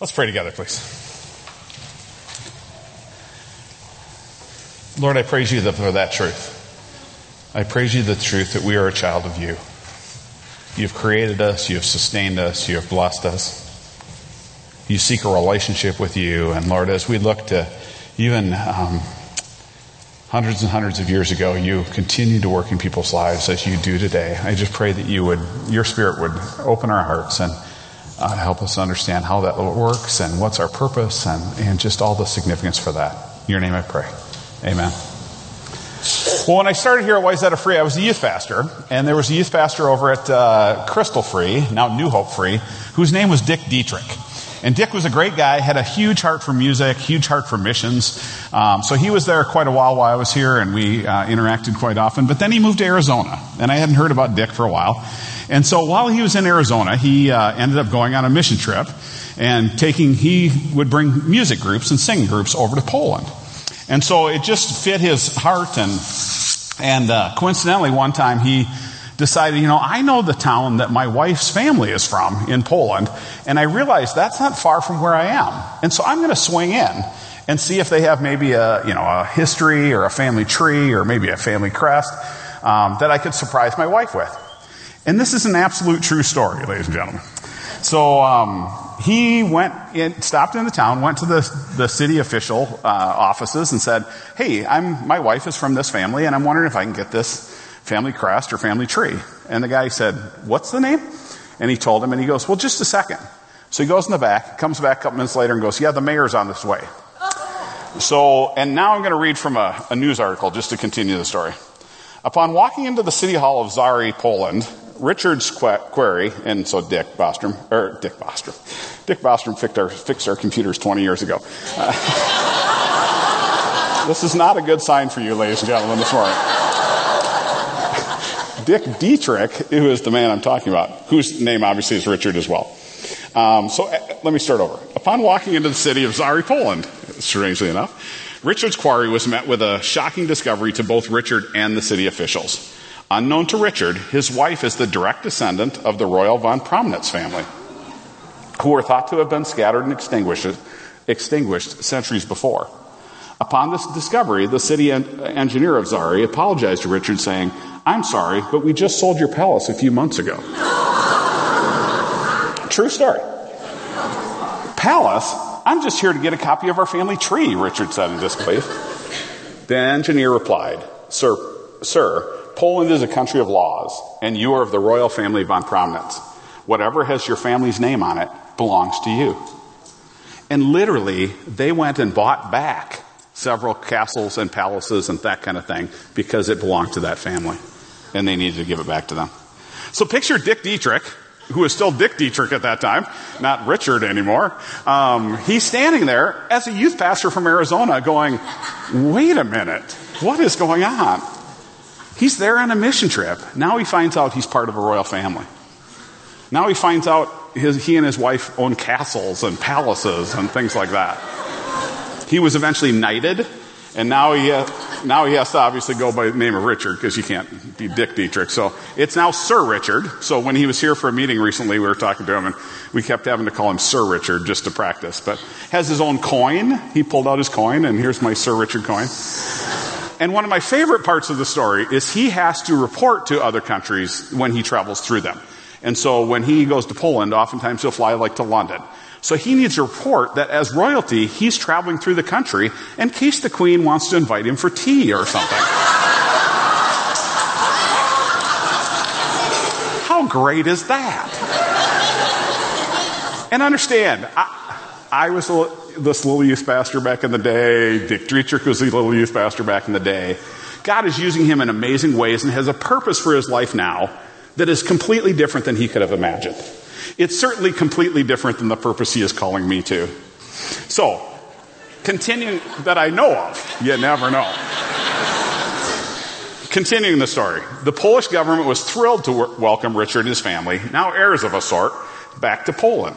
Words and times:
Let's 0.00 0.12
pray 0.12 0.26
together, 0.26 0.52
please. 0.52 0.78
Lord, 5.00 5.16
I 5.16 5.22
praise 5.22 5.50
you 5.50 5.60
for 5.72 5.92
that 5.92 6.12
truth. 6.12 6.54
I 7.54 7.64
praise 7.64 7.94
you 7.94 8.02
the 8.02 8.14
truth 8.14 8.52
that 8.52 8.62
we 8.62 8.76
are 8.76 8.86
a 8.86 8.92
child 8.92 9.24
of 9.24 9.38
you. 9.38 9.56
You've 10.80 10.94
created 10.94 11.40
us, 11.40 11.68
you 11.68 11.76
have 11.76 11.84
sustained 11.84 12.38
us, 12.38 12.68
you 12.68 12.76
have 12.76 12.88
blessed 12.88 13.24
us. 13.24 13.64
You 14.88 14.98
seek 14.98 15.24
a 15.24 15.32
relationship 15.32 15.98
with 15.98 16.16
you. 16.16 16.52
And 16.52 16.68
Lord, 16.68 16.90
as 16.90 17.08
we 17.08 17.18
look 17.18 17.48
to 17.48 17.66
even 18.16 18.52
um, 18.52 19.00
hundreds 20.28 20.62
and 20.62 20.70
hundreds 20.70 21.00
of 21.00 21.10
years 21.10 21.32
ago, 21.32 21.54
you 21.54 21.84
continue 21.92 22.40
to 22.40 22.48
work 22.48 22.70
in 22.70 22.78
people's 22.78 23.12
lives 23.12 23.48
as 23.48 23.66
you 23.66 23.76
do 23.78 23.98
today. 23.98 24.38
I 24.40 24.54
just 24.54 24.72
pray 24.72 24.92
that 24.92 25.06
you 25.06 25.24
would, 25.24 25.40
your 25.68 25.84
spirit 25.84 26.20
would 26.20 26.32
open 26.60 26.90
our 26.90 27.02
hearts 27.02 27.40
and 27.40 27.52
uh, 28.18 28.36
help 28.36 28.62
us 28.62 28.78
understand 28.78 29.24
how 29.24 29.42
that 29.42 29.56
works 29.56 30.20
and 30.20 30.40
what's 30.40 30.60
our 30.60 30.68
purpose 30.68 31.26
and, 31.26 31.42
and 31.60 31.80
just 31.80 32.02
all 32.02 32.14
the 32.14 32.24
significance 32.24 32.78
for 32.78 32.92
that. 32.92 33.14
In 33.46 33.52
your 33.52 33.60
name 33.60 33.74
I 33.74 33.82
pray. 33.82 34.08
Amen. 34.64 34.92
Well, 36.46 36.58
when 36.58 36.66
I 36.66 36.72
started 36.72 37.04
here 37.04 37.16
at 37.16 37.22
Wayzata 37.22 37.58
Free, 37.58 37.76
I 37.76 37.82
was 37.82 37.96
a 37.96 38.00
youth 38.00 38.20
pastor, 38.20 38.64
and 38.88 39.06
there 39.06 39.16
was 39.16 39.30
a 39.30 39.34
youth 39.34 39.50
pastor 39.50 39.88
over 39.88 40.12
at 40.12 40.30
uh, 40.30 40.86
Crystal 40.88 41.22
Free, 41.22 41.66
now 41.72 41.96
New 41.96 42.08
Hope 42.08 42.30
Free, 42.30 42.60
whose 42.94 43.12
name 43.12 43.28
was 43.28 43.42
Dick 43.42 43.60
Dietrich. 43.68 44.06
And 44.62 44.74
Dick 44.74 44.92
was 44.92 45.04
a 45.04 45.10
great 45.10 45.36
guy, 45.36 45.60
had 45.60 45.76
a 45.76 45.82
huge 45.82 46.20
heart 46.20 46.42
for 46.42 46.52
music, 46.52 46.96
huge 46.96 47.26
heart 47.26 47.48
for 47.48 47.56
missions. 47.56 48.18
Um, 48.52 48.82
so 48.82 48.94
he 48.94 49.10
was 49.10 49.26
there 49.26 49.44
quite 49.44 49.66
a 49.66 49.70
while 49.70 49.96
while 49.96 50.12
I 50.12 50.16
was 50.16 50.32
here, 50.32 50.58
and 50.58 50.74
we 50.74 51.06
uh, 51.06 51.26
interacted 51.26 51.78
quite 51.78 51.96
often. 51.96 52.26
But 52.26 52.38
then 52.38 52.50
he 52.50 52.58
moved 52.58 52.78
to 52.78 52.84
Arizona, 52.84 53.40
and 53.60 53.70
I 53.70 53.76
hadn't 53.76 53.94
heard 53.94 54.10
about 54.10 54.34
Dick 54.34 54.50
for 54.50 54.64
a 54.64 54.70
while. 54.70 55.04
And 55.48 55.64
so 55.64 55.84
while 55.84 56.08
he 56.08 56.22
was 56.22 56.36
in 56.36 56.46
Arizona, 56.46 56.96
he 56.96 57.30
uh, 57.30 57.54
ended 57.54 57.78
up 57.78 57.90
going 57.90 58.14
on 58.14 58.24
a 58.24 58.30
mission 58.30 58.56
trip 58.56 58.88
and 59.38 59.78
taking, 59.78 60.14
he 60.14 60.50
would 60.74 60.90
bring 60.90 61.30
music 61.30 61.60
groups 61.60 61.90
and 61.90 61.98
singing 61.98 62.26
groups 62.26 62.54
over 62.54 62.76
to 62.76 62.82
Poland. 62.82 63.26
And 63.88 64.04
so 64.04 64.28
it 64.28 64.42
just 64.42 64.84
fit 64.84 65.00
his 65.00 65.34
heart 65.34 65.78
and, 65.78 65.92
and 66.80 67.10
uh, 67.10 67.34
coincidentally 67.38 67.90
one 67.90 68.12
time 68.12 68.40
he 68.40 68.66
decided, 69.18 69.60
you 69.60 69.66
know, 69.66 69.78
I 69.80 70.00
know 70.00 70.22
the 70.22 70.32
town 70.32 70.78
that 70.78 70.90
my 70.90 71.08
wife's 71.08 71.50
family 71.50 71.90
is 71.90 72.06
from 72.06 72.48
in 72.48 72.62
Poland, 72.62 73.10
and 73.46 73.58
I 73.58 73.62
realized 73.62 74.16
that's 74.16 74.40
not 74.40 74.56
far 74.56 74.80
from 74.80 75.02
where 75.02 75.14
I 75.14 75.26
am. 75.26 75.80
And 75.82 75.92
so 75.92 76.04
I'm 76.04 76.18
going 76.18 76.30
to 76.30 76.36
swing 76.36 76.70
in 76.70 77.04
and 77.48 77.60
see 77.60 77.80
if 77.80 77.90
they 77.90 78.02
have 78.02 78.22
maybe 78.22 78.52
a, 78.52 78.86
you 78.86 78.94
know, 78.94 79.02
a 79.02 79.24
history 79.24 79.92
or 79.92 80.04
a 80.04 80.10
family 80.10 80.44
tree 80.44 80.94
or 80.94 81.04
maybe 81.04 81.28
a 81.30 81.36
family 81.36 81.70
crest 81.70 82.12
um, 82.64 82.96
that 83.00 83.10
I 83.10 83.18
could 83.18 83.34
surprise 83.34 83.76
my 83.76 83.86
wife 83.86 84.14
with. 84.14 84.30
And 85.04 85.18
this 85.18 85.34
is 85.34 85.46
an 85.46 85.56
absolute 85.56 86.02
true 86.02 86.22
story, 86.22 86.64
ladies 86.64 86.86
and 86.86 86.94
gentlemen. 86.94 87.22
So 87.82 88.20
um, 88.20 88.70
he 89.00 89.42
went 89.42 89.74
in, 89.94 90.20
stopped 90.22 90.54
in 90.54 90.64
the 90.64 90.70
town, 90.70 91.00
went 91.00 91.18
to 91.18 91.26
the, 91.26 91.40
the 91.76 91.88
city 91.88 92.18
official 92.18 92.68
uh, 92.84 92.88
offices 92.88 93.72
and 93.72 93.80
said, 93.80 94.04
"Hey, 94.36 94.66
I'm 94.66 95.06
my 95.06 95.20
wife 95.20 95.46
is 95.46 95.56
from 95.56 95.74
this 95.74 95.88
family, 95.88 96.26
and 96.26 96.34
I'm 96.34 96.44
wondering 96.44 96.66
if 96.66 96.76
I 96.76 96.84
can 96.84 96.92
get 96.92 97.10
this 97.10 97.57
family 97.88 98.12
crest 98.12 98.52
or 98.52 98.58
family 98.58 98.86
tree." 98.86 99.18
And 99.48 99.64
the 99.64 99.68
guy 99.68 99.88
said, 99.88 100.14
"What's 100.44 100.70
the 100.70 100.80
name?" 100.80 101.00
And 101.58 101.70
he 101.70 101.76
told 101.76 102.04
him, 102.04 102.12
and 102.12 102.20
he 102.20 102.26
goes, 102.26 102.46
"Well, 102.46 102.56
just 102.56 102.80
a 102.80 102.84
second. 102.84 103.18
So 103.70 103.82
he 103.82 103.88
goes 103.88 104.06
in 104.06 104.12
the 104.12 104.18
back, 104.18 104.58
comes 104.58 104.80
back 104.80 105.00
a 105.00 105.02
couple 105.02 105.16
minutes 105.16 105.34
later, 105.34 105.54
and 105.54 105.62
goes, 105.62 105.80
"Yeah, 105.80 105.90
the 105.90 106.00
mayor's 106.00 106.34
on 106.34 106.48
this 106.48 106.64
way." 106.64 106.80
So, 107.98 108.52
and 108.54 108.74
now 108.74 108.94
I'm 108.94 109.00
going 109.00 109.12
to 109.12 109.18
read 109.18 109.36
from 109.38 109.56
a, 109.56 109.84
a 109.90 109.96
news 109.96 110.20
article 110.20 110.50
just 110.50 110.70
to 110.70 110.76
continue 110.76 111.16
the 111.16 111.24
story. 111.24 111.52
Upon 112.24 112.52
walking 112.52 112.84
into 112.84 113.02
the 113.02 113.10
city 113.10 113.34
hall 113.34 113.64
of 113.64 113.72
Zary, 113.72 114.12
Poland, 114.12 114.68
Richard's 115.00 115.50
query, 115.50 116.32
and 116.44 116.68
so 116.68 116.80
Dick 116.80 117.06
Bostrom, 117.16 117.56
or 117.72 117.98
Dick 118.00 118.14
Bostrom, 118.14 118.54
Dick 119.06 119.20
Bostrom 119.20 119.58
fixed 119.58 119.78
our, 119.78 119.88
fixed 119.88 120.28
our 120.28 120.36
computers 120.36 120.78
20 120.78 121.02
years 121.02 121.22
ago. 121.22 121.38
Uh, 121.76 121.92
this 124.08 124.22
is 124.22 124.34
not 124.34 124.56
a 124.56 124.62
good 124.62 124.80
sign 124.80 125.08
for 125.08 125.20
you, 125.20 125.34
ladies 125.34 125.60
and 125.60 125.68
gentlemen, 125.68 125.98
this 125.98 126.12
morning. 126.12 126.34
Dick 128.68 128.98
Dietrich, 128.98 129.50
who 129.70 129.88
is 129.88 130.02
the 130.02 130.10
man 130.10 130.30
I'm 130.30 130.42
talking 130.42 130.68
about, 130.68 130.90
whose 131.06 131.40
name 131.40 131.64
obviously 131.64 131.96
is 131.96 132.06
Richard 132.06 132.36
as 132.36 132.46
well. 132.46 132.70
Um, 133.34 133.70
so 133.70 133.86
uh, 133.86 133.98
let 134.22 134.34
me 134.34 134.38
start 134.38 134.60
over. 134.60 134.78
Upon 134.94 135.22
walking 135.22 135.54
into 135.54 135.70
the 135.70 135.74
city 135.74 136.04
of 136.04 136.14
Zary, 136.14 136.42
Poland, 136.42 136.84
strangely 137.18 137.70
enough, 137.70 138.44
Richard's 138.44 138.76
quarry 138.76 139.08
was 139.08 139.26
met 139.26 139.46
with 139.46 139.62
a 139.62 139.80
shocking 139.80 140.26
discovery 140.26 140.70
to 140.74 140.84
both 140.84 141.08
Richard 141.08 141.44
and 141.54 141.78
the 141.78 141.80
city 141.80 142.08
officials. 142.08 142.78
Unknown 143.10 143.46
to 143.46 143.56
Richard, 143.56 143.96
his 143.96 144.30
wife 144.30 144.62
is 144.62 144.76
the 144.76 144.86
direct 144.86 145.22
descendant 145.22 145.78
of 145.86 145.96
the 145.96 146.04
royal 146.04 146.36
von 146.36 146.60
Promnitz 146.60 147.10
family, 147.10 147.46
who 148.60 148.68
were 148.68 148.82
thought 148.82 149.08
to 149.08 149.16
have 149.16 149.30
been 149.30 149.46
scattered 149.46 149.84
and 149.84 149.94
extinguished, 149.94 150.46
extinguished 151.06 151.82
centuries 151.82 152.26
before. 152.26 152.68
Upon 153.40 153.70
this 153.70 153.86
discovery, 153.92 154.46
the 154.46 154.60
city 154.60 154.92
engineer 154.92 155.76
of 155.76 155.86
Zary 155.86 156.24
apologized 156.24 156.82
to 156.82 156.88
Richard, 156.88 157.20
saying, 157.20 157.50
I'm 157.88 158.04
sorry, 158.04 158.42
but 158.52 158.62
we 158.62 158.74
just 158.74 159.00
sold 159.00 159.18
your 159.18 159.32
palace 159.32 159.70
a 159.70 159.74
few 159.74 159.90
months 159.90 160.18
ago. 160.18 160.36
True 162.68 162.90
story. 162.90 163.18
Palace? 164.76 165.34
I'm 165.64 165.82
just 165.82 165.98
here 165.98 166.12
to 166.12 166.18
get 166.18 166.34
a 166.34 166.36
copy 166.36 166.68
of 166.68 166.78
our 166.78 166.84
family 166.84 167.16
tree, 167.16 167.54
Richard 167.54 167.94
said 167.94 168.10
in 168.10 168.20
disbelief. 168.20 168.66
The 169.68 169.78
engineer 169.78 170.30
replied, 170.30 170.84
Sir, 171.08 171.34
sir, 171.80 172.30
Poland 172.56 172.90
is 172.90 173.02
a 173.02 173.08
country 173.08 173.40
of 173.40 173.48
laws, 173.48 173.98
and 174.20 174.36
you 174.36 174.52
are 174.52 174.62
of 174.62 174.70
the 174.70 174.78
royal 174.78 175.08
family 175.08 175.44
von 175.44 175.62
Promnitz. 175.62 176.18
Whatever 176.66 177.06
has 177.06 177.26
your 177.26 177.38
family's 177.38 177.80
name 177.80 178.02
on 178.02 178.18
it 178.18 178.28
belongs 178.58 179.00
to 179.00 179.10
you. 179.10 179.34
And 180.50 180.62
literally, 180.62 181.28
they 181.46 181.72
went 181.72 181.98
and 181.98 182.14
bought 182.14 182.50
back 182.50 183.02
several 183.32 183.72
castles 183.72 184.36
and 184.36 184.52
palaces 184.52 185.08
and 185.08 185.18
that 185.20 185.40
kind 185.40 185.56
of 185.56 185.64
thing 185.64 185.88
because 186.14 186.50
it 186.50 186.60
belonged 186.60 186.92
to 186.92 187.00
that 187.00 187.16
family. 187.16 187.56
And 188.14 188.26
they 188.26 188.36
needed 188.36 188.58
to 188.58 188.64
give 188.64 188.80
it 188.80 188.86
back 188.86 189.08
to 189.08 189.14
them. 189.14 189.30
So 189.92 190.04
picture 190.04 190.38
Dick 190.38 190.62
Dietrich, 190.62 191.02
who 191.52 191.64
is 191.64 191.72
still 191.72 191.90
Dick 191.90 192.16
Dietrich 192.16 192.52
at 192.52 192.62
that 192.62 192.80
time, 192.80 193.06
not 193.40 193.66
Richard 193.66 194.04
anymore. 194.04 194.54
Um, 194.86 195.38
he's 195.38 195.64
standing 195.64 196.06
there 196.06 196.46
as 196.50 196.66
a 196.66 196.72
youth 196.72 196.98
pastor 196.98 197.30
from 197.30 197.46
Arizona 197.46 198.00
going, 198.00 198.38
wait 198.92 199.36
a 199.36 199.44
minute, 199.44 199.92
what 200.20 200.40
is 200.40 200.56
going 200.56 200.84
on? 200.84 201.22
He's 202.16 202.36
there 202.38 202.58
on 202.58 202.70
a 202.70 202.74
mission 202.74 203.08
trip. 203.08 203.38
Now 203.56 203.78
he 203.78 203.84
finds 203.84 204.16
out 204.16 204.32
he's 204.32 204.46
part 204.46 204.68
of 204.68 204.76
a 204.76 204.80
royal 204.80 205.04
family. 205.04 205.46
Now 206.50 206.68
he 206.68 206.74
finds 206.74 207.06
out 207.06 207.32
his, 207.54 207.84
he 207.84 207.96
and 207.96 208.04
his 208.04 208.18
wife 208.18 208.58
own 208.58 208.74
castles 208.74 209.42
and 209.42 209.58
palaces 209.58 210.34
and 210.34 210.50
things 210.50 210.74
like 210.74 210.90
that. 210.90 211.18
He 212.28 212.40
was 212.40 212.56
eventually 212.56 212.92
knighted, 212.92 213.46
and 213.98 214.08
now 214.08 214.32
he, 214.32 214.46
now 215.04 215.24
he 215.24 215.34
has 215.34 215.50
to 215.50 215.58
obviously 215.58 215.96
go 215.96 216.12
by 216.12 216.30
the 216.30 216.38
name 216.38 216.54
of 216.54 216.62
Richard 216.62 216.94
because 216.94 217.16
you 217.16 217.24
can't 217.24 217.76
be 217.76 217.88
Dick 217.88 218.14
Dietrich. 218.14 218.48
So 218.48 218.72
it's 218.96 219.16
now 219.16 219.32
Sir 219.32 219.68
Richard. 219.68 220.22
So 220.22 220.38
when 220.38 220.54
he 220.54 220.66
was 220.66 220.80
here 220.80 220.94
for 220.94 221.08
a 221.08 221.12
meeting 221.12 221.40
recently, 221.40 221.80
we 221.80 221.86
were 221.86 221.96
talking 221.96 222.24
to 222.26 222.36
him 222.36 222.46
and 222.46 222.54
we 222.94 223.02
kept 223.02 223.24
having 223.24 223.46
to 223.46 223.50
call 223.50 223.68
him 223.72 223.78
Sir 223.78 224.08
Richard 224.08 224.46
just 224.46 224.64
to 224.64 224.70
practice. 224.70 225.20
But 225.20 225.40
has 225.72 225.88
his 225.88 226.00
own 226.00 226.18
coin. 226.18 226.78
He 226.94 227.02
pulled 227.02 227.26
out 227.26 227.38
his 227.38 227.48
coin, 227.48 227.84
and 227.84 227.98
here's 227.98 228.22
my 228.22 228.34
Sir 228.34 228.54
Richard 228.54 228.84
coin. 228.84 229.08
And 230.20 230.32
one 230.32 230.44
of 230.44 230.50
my 230.50 230.60
favorite 230.60 231.04
parts 231.04 231.30
of 231.30 231.38
the 231.38 231.44
story 231.44 231.84
is 231.90 232.12
he 232.12 232.30
has 232.30 232.62
to 232.62 232.76
report 232.76 233.26
to 233.26 233.42
other 233.42 233.60
countries 233.60 234.32
when 234.32 234.52
he 234.52 234.62
travels 234.62 235.00
through 235.00 235.22
them. 235.22 235.40
And 235.82 235.98
so 235.98 236.24
when 236.24 236.44
he 236.44 236.66
goes 236.66 236.86
to 236.86 236.94
Poland, 236.94 237.34
oftentimes 237.34 237.82
he'll 237.82 237.90
fly 237.90 238.14
like 238.14 238.36
to 238.36 238.44
London. 238.44 238.80
So 239.20 239.36
he 239.36 239.54
needs 239.54 239.74
to 239.76 239.82
report 239.82 240.36
that 240.36 240.50
as 240.50 240.74
royalty, 240.74 241.26
he's 241.26 241.56
traveling 241.56 241.98
through 241.98 242.14
the 242.14 242.22
country 242.22 242.70
in 242.96 243.10
case 243.10 243.40
the 243.40 243.50
queen 243.50 243.84
wants 243.84 244.10
to 244.10 244.16
invite 244.16 244.46
him 244.46 244.56
for 244.56 244.70
tea 244.70 245.12
or 245.12 245.26
something. 245.26 245.58
How 250.06 250.26
great 250.28 250.66
is 250.66 250.86
that? 250.88 251.34
And 253.50 253.62
understand, 253.62 254.28
I, 254.36 254.54
I 255.10 255.30
was 255.30 255.48
a, 255.50 255.70
this 255.98 256.24
little 256.24 256.44
youth 256.44 256.66
pastor 256.66 257.00
back 257.00 257.24
in 257.24 257.30
the 257.30 257.38
day. 257.38 258.06
Dick 258.06 258.28
Dietrich 258.28 258.64
was 258.64 258.80
the 258.80 258.86
little 258.86 259.14
youth 259.14 259.32
pastor 259.32 259.64
back 259.64 259.86
in 259.86 259.94
the 259.94 260.00
day. 260.00 260.36
God 260.84 261.06
is 261.06 261.18
using 261.18 261.44
him 261.44 261.60
in 261.60 261.68
amazing 261.68 262.16
ways 262.16 262.44
and 262.44 262.52
has 262.52 262.68
a 262.68 262.74
purpose 262.74 263.18
for 263.18 263.34
his 263.34 263.48
life 263.48 263.74
now 263.74 264.10
that 264.56 264.68
is 264.68 264.82
completely 264.82 265.32
different 265.32 265.64
than 265.66 265.76
he 265.76 265.88
could 265.88 266.02
have 266.02 266.12
imagined. 266.12 266.56
It's 267.16 267.38
certainly 267.38 267.72
completely 267.72 268.22
different 268.22 268.58
than 268.58 268.68
the 268.68 268.76
purpose 268.76 269.14
he 269.14 269.22
is 269.22 269.32
calling 269.32 269.66
me 269.68 269.82
to. 269.82 270.08
So, 270.88 271.22
continuing 272.04 272.60
that 272.84 272.98
I 272.98 273.10
know 273.10 273.34
of, 273.34 273.78
you 273.82 273.96
never 273.96 274.30
know. 274.30 274.52
Continuing 276.70 277.18
the 277.18 277.26
story, 277.26 277.62
the 277.84 277.92
Polish 277.92 278.28
government 278.28 278.68
was 278.68 278.84
thrilled 278.84 279.24
to 279.24 279.32
welcome 279.58 279.96
Richard 279.96 280.20
and 280.20 280.28
his 280.28 280.40
family, 280.40 280.80
now 280.92 281.12
heirs 281.12 281.42
of 281.42 281.54
a 281.54 281.62
sort, 281.62 281.92
back 282.40 282.66
to 282.66 282.72
Poland. 282.72 283.16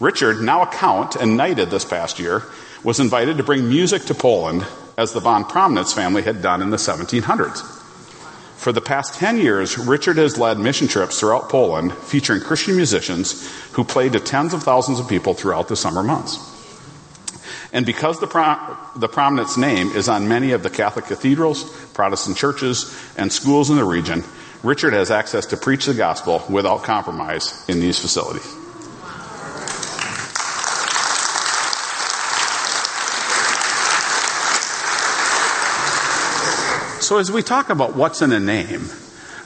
Richard, 0.00 0.40
now 0.40 0.62
a 0.62 0.66
count 0.66 1.14
and 1.16 1.36
knighted 1.36 1.70
this 1.70 1.84
past 1.84 2.18
year, 2.18 2.44
was 2.82 2.98
invited 3.00 3.36
to 3.36 3.42
bring 3.42 3.68
music 3.68 4.04
to 4.04 4.14
Poland 4.14 4.66
as 4.96 5.12
the 5.12 5.20
von 5.20 5.44
Promnitz 5.44 5.94
family 5.94 6.22
had 6.22 6.40
done 6.40 6.62
in 6.62 6.70
the 6.70 6.76
1700s. 6.76 7.77
For 8.58 8.72
the 8.72 8.80
past 8.80 9.14
10 9.14 9.38
years, 9.38 9.78
Richard 9.78 10.16
has 10.16 10.36
led 10.36 10.58
mission 10.58 10.88
trips 10.88 11.20
throughout 11.20 11.48
Poland 11.48 11.94
featuring 11.94 12.40
Christian 12.40 12.74
musicians 12.74 13.48
who 13.72 13.84
played 13.84 14.14
to 14.14 14.20
tens 14.20 14.52
of 14.52 14.64
thousands 14.64 14.98
of 14.98 15.08
people 15.08 15.32
throughout 15.32 15.68
the 15.68 15.76
summer 15.76 16.02
months. 16.02 16.38
And 17.72 17.86
because 17.86 18.18
the, 18.18 18.26
Pro- 18.26 18.76
the 18.96 19.08
Promnitz 19.08 19.56
name 19.56 19.92
is 19.92 20.08
on 20.08 20.26
many 20.26 20.50
of 20.50 20.64
the 20.64 20.70
Catholic 20.70 21.04
cathedrals, 21.04 21.62
Protestant 21.94 22.36
churches, 22.36 22.92
and 23.16 23.32
schools 23.32 23.70
in 23.70 23.76
the 23.76 23.84
region, 23.84 24.24
Richard 24.64 24.92
has 24.92 25.12
access 25.12 25.46
to 25.46 25.56
preach 25.56 25.86
the 25.86 25.94
gospel 25.94 26.42
without 26.50 26.82
compromise 26.82 27.64
in 27.68 27.78
these 27.78 28.00
facilities. 28.00 28.57
So, 37.08 37.16
as 37.16 37.32
we 37.32 37.42
talk 37.42 37.70
about 37.70 37.96
what's 37.96 38.20
in 38.20 38.32
a 38.32 38.38
name, 38.38 38.84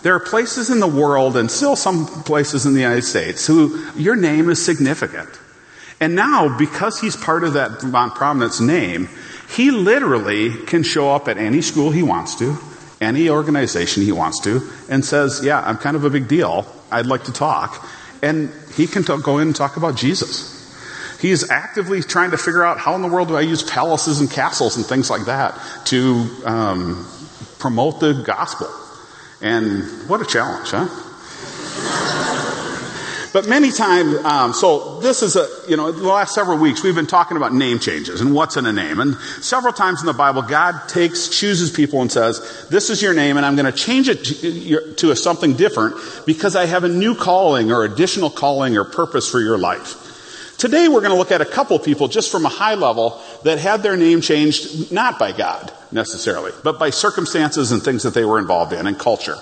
there 0.02 0.16
are 0.16 0.18
places 0.18 0.68
in 0.68 0.80
the 0.80 0.88
world 0.88 1.36
and 1.36 1.48
still 1.48 1.76
some 1.76 2.06
places 2.24 2.66
in 2.66 2.74
the 2.74 2.80
United 2.80 3.04
States 3.04 3.46
who 3.46 3.88
your 3.94 4.16
name 4.16 4.50
is 4.50 4.64
significant. 4.64 5.28
And 6.00 6.16
now, 6.16 6.58
because 6.58 6.98
he's 6.98 7.14
part 7.14 7.44
of 7.44 7.52
that 7.52 7.80
von 7.80 8.10
Promnitz 8.10 8.60
name, 8.60 9.08
he 9.48 9.70
literally 9.70 10.50
can 10.66 10.82
show 10.82 11.12
up 11.12 11.28
at 11.28 11.38
any 11.38 11.62
school 11.62 11.92
he 11.92 12.02
wants 12.02 12.34
to, 12.40 12.58
any 13.00 13.30
organization 13.30 14.02
he 14.02 14.10
wants 14.10 14.40
to, 14.40 14.68
and 14.88 15.04
says, 15.04 15.42
Yeah, 15.44 15.60
I'm 15.60 15.78
kind 15.78 15.94
of 15.94 16.04
a 16.04 16.10
big 16.10 16.26
deal. 16.26 16.66
I'd 16.90 17.06
like 17.06 17.22
to 17.26 17.32
talk. 17.32 17.88
And 18.24 18.52
he 18.74 18.88
can 18.88 19.04
t- 19.04 19.16
go 19.22 19.38
in 19.38 19.46
and 19.46 19.54
talk 19.54 19.76
about 19.76 19.94
Jesus. 19.94 20.58
He 21.20 21.30
is 21.30 21.48
actively 21.48 22.02
trying 22.02 22.32
to 22.32 22.38
figure 22.38 22.64
out 22.64 22.78
how 22.78 22.96
in 22.96 23.02
the 23.02 23.08
world 23.08 23.28
do 23.28 23.36
I 23.36 23.42
use 23.42 23.62
palaces 23.62 24.18
and 24.18 24.28
castles 24.28 24.76
and 24.76 24.84
things 24.84 25.08
like 25.08 25.26
that 25.26 25.56
to 25.84 26.28
um, 26.44 27.06
promote 27.62 28.00
the 28.00 28.12
gospel. 28.12 28.68
And 29.40 29.84
what 30.08 30.20
a 30.20 30.24
challenge, 30.24 30.68
huh? 30.72 30.88
But 33.32 33.48
many 33.48 33.70
times, 33.70 34.16
um, 34.24 34.52
so 34.52 35.00
this 35.00 35.22
is 35.22 35.36
a, 35.36 35.48
you 35.66 35.76
know, 35.76 35.90
the 35.90 36.06
last 36.06 36.34
several 36.34 36.58
weeks 36.58 36.82
we've 36.82 36.94
been 36.94 37.06
talking 37.06 37.36
about 37.36 37.54
name 37.54 37.78
changes 37.78 38.20
and 38.20 38.34
what's 38.34 38.56
in 38.56 38.66
a 38.66 38.72
name. 38.72 38.98
And 39.00 39.16
several 39.40 39.72
times 39.72 40.00
in 40.00 40.06
the 40.06 40.12
Bible, 40.12 40.42
God 40.42 40.88
takes, 40.88 41.28
chooses 41.28 41.70
people 41.70 42.02
and 42.02 42.12
says, 42.12 42.66
this 42.68 42.90
is 42.90 43.00
your 43.00 43.14
name 43.14 43.36
and 43.38 43.46
I'm 43.46 43.56
going 43.56 43.72
to 43.72 43.78
change 43.78 44.08
it 44.08 44.24
to, 44.24 44.94
to 44.94 45.10
a 45.12 45.16
something 45.16 45.54
different 45.54 45.96
because 46.26 46.56
I 46.56 46.66
have 46.66 46.84
a 46.84 46.88
new 46.88 47.14
calling 47.14 47.72
or 47.72 47.84
additional 47.84 48.28
calling 48.28 48.76
or 48.76 48.84
purpose 48.84 49.30
for 49.30 49.40
your 49.40 49.56
life. 49.56 50.01
Today 50.62 50.86
we're 50.86 51.00
going 51.00 51.10
to 51.10 51.18
look 51.18 51.32
at 51.32 51.40
a 51.40 51.44
couple 51.44 51.76
people 51.80 52.06
just 52.06 52.30
from 52.30 52.46
a 52.46 52.48
high 52.48 52.76
level 52.76 53.20
that 53.42 53.58
had 53.58 53.82
their 53.82 53.96
name 53.96 54.20
changed 54.20 54.92
not 54.92 55.18
by 55.18 55.32
God 55.32 55.72
necessarily, 55.90 56.52
but 56.62 56.78
by 56.78 56.90
circumstances 56.90 57.72
and 57.72 57.82
things 57.82 58.04
that 58.04 58.14
they 58.14 58.24
were 58.24 58.38
involved 58.38 58.72
in 58.72 58.86
and 58.86 58.96
culture. 58.96 59.34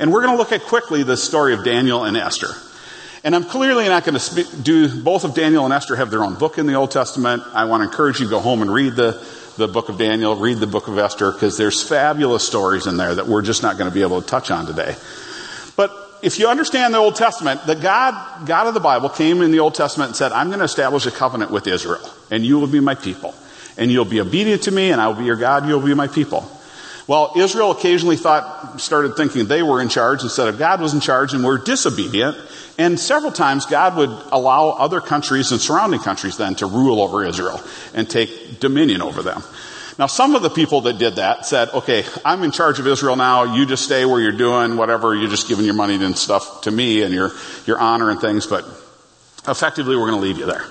And 0.00 0.12
we're 0.12 0.22
going 0.22 0.32
to 0.32 0.36
look 0.36 0.50
at 0.50 0.62
quickly 0.62 1.04
the 1.04 1.16
story 1.16 1.54
of 1.54 1.64
Daniel 1.64 2.02
and 2.02 2.16
Esther. 2.16 2.48
And 3.22 3.36
I'm 3.36 3.44
clearly 3.44 3.86
not 3.86 4.04
going 4.04 4.18
to 4.18 4.44
do, 4.60 5.02
both 5.04 5.22
of 5.22 5.34
Daniel 5.34 5.64
and 5.64 5.72
Esther 5.72 5.94
have 5.94 6.10
their 6.10 6.24
own 6.24 6.34
book 6.34 6.58
in 6.58 6.66
the 6.66 6.74
Old 6.74 6.90
Testament. 6.90 7.44
I 7.54 7.66
want 7.66 7.84
to 7.84 7.88
encourage 7.88 8.18
you 8.18 8.26
to 8.26 8.30
go 8.30 8.40
home 8.40 8.60
and 8.60 8.68
read 8.68 8.96
the, 8.96 9.24
the 9.56 9.68
book 9.68 9.88
of 9.88 9.98
Daniel, 9.98 10.34
read 10.34 10.58
the 10.58 10.66
book 10.66 10.88
of 10.88 10.98
Esther, 10.98 11.30
because 11.30 11.56
there's 11.56 11.80
fabulous 11.80 12.44
stories 12.44 12.88
in 12.88 12.96
there 12.96 13.14
that 13.14 13.28
we're 13.28 13.42
just 13.42 13.62
not 13.62 13.78
going 13.78 13.88
to 13.88 13.94
be 13.94 14.02
able 14.02 14.20
to 14.20 14.26
touch 14.26 14.50
on 14.50 14.66
today. 14.66 14.96
If 16.26 16.40
you 16.40 16.48
understand 16.48 16.92
the 16.92 16.98
Old 16.98 17.14
Testament, 17.14 17.64
the 17.66 17.76
God, 17.76 18.48
God 18.48 18.66
of 18.66 18.74
the 18.74 18.80
Bible 18.80 19.08
came 19.08 19.42
in 19.42 19.52
the 19.52 19.60
Old 19.60 19.76
Testament 19.76 20.08
and 20.08 20.16
said, 20.16 20.32
I'm 20.32 20.48
going 20.48 20.58
to 20.58 20.64
establish 20.64 21.06
a 21.06 21.12
covenant 21.12 21.52
with 21.52 21.68
Israel, 21.68 22.02
and 22.32 22.44
you 22.44 22.58
will 22.58 22.66
be 22.66 22.80
my 22.80 22.96
people. 22.96 23.32
And 23.78 23.92
you'll 23.92 24.06
be 24.06 24.20
obedient 24.20 24.64
to 24.64 24.72
me, 24.72 24.90
and 24.90 25.00
I 25.00 25.06
will 25.06 25.14
be 25.14 25.24
your 25.24 25.36
God, 25.36 25.68
you'll 25.68 25.80
be 25.80 25.94
my 25.94 26.08
people. 26.08 26.50
Well, 27.06 27.32
Israel 27.36 27.70
occasionally 27.70 28.16
thought, 28.16 28.80
started 28.80 29.16
thinking 29.16 29.46
they 29.46 29.62
were 29.62 29.80
in 29.80 29.88
charge 29.88 30.24
instead 30.24 30.48
of 30.48 30.58
God 30.58 30.80
was 30.80 30.94
in 30.94 30.98
charge 30.98 31.32
and 31.32 31.44
were 31.44 31.58
disobedient. 31.58 32.36
And 32.76 32.98
several 32.98 33.30
times 33.30 33.64
God 33.64 33.96
would 33.96 34.10
allow 34.32 34.70
other 34.70 35.00
countries 35.00 35.52
and 35.52 35.60
surrounding 35.60 36.00
countries 36.00 36.36
then 36.38 36.56
to 36.56 36.66
rule 36.66 37.00
over 37.00 37.24
Israel 37.24 37.62
and 37.94 38.10
take 38.10 38.58
dominion 38.58 39.00
over 39.00 39.22
them. 39.22 39.44
Now, 39.98 40.06
some 40.06 40.34
of 40.34 40.42
the 40.42 40.50
people 40.50 40.82
that 40.82 40.98
did 40.98 41.16
that 41.16 41.46
said, 41.46 41.70
okay, 41.70 42.04
I'm 42.22 42.42
in 42.42 42.50
charge 42.50 42.78
of 42.78 42.86
Israel 42.86 43.16
now. 43.16 43.54
You 43.56 43.64
just 43.64 43.84
stay 43.84 44.04
where 44.04 44.20
you're 44.20 44.32
doing, 44.32 44.76
whatever. 44.76 45.14
You're 45.14 45.30
just 45.30 45.48
giving 45.48 45.64
your 45.64 45.74
money 45.74 45.94
and 45.94 46.16
stuff 46.16 46.62
to 46.62 46.70
me 46.70 47.02
and 47.02 47.14
your, 47.14 47.32
your 47.64 47.78
honor 47.78 48.10
and 48.10 48.20
things, 48.20 48.46
but 48.46 48.64
effectively 49.48 49.96
we're 49.96 50.10
going 50.10 50.20
to 50.20 50.26
leave 50.26 50.38
you 50.38 50.44
there. 50.44 50.64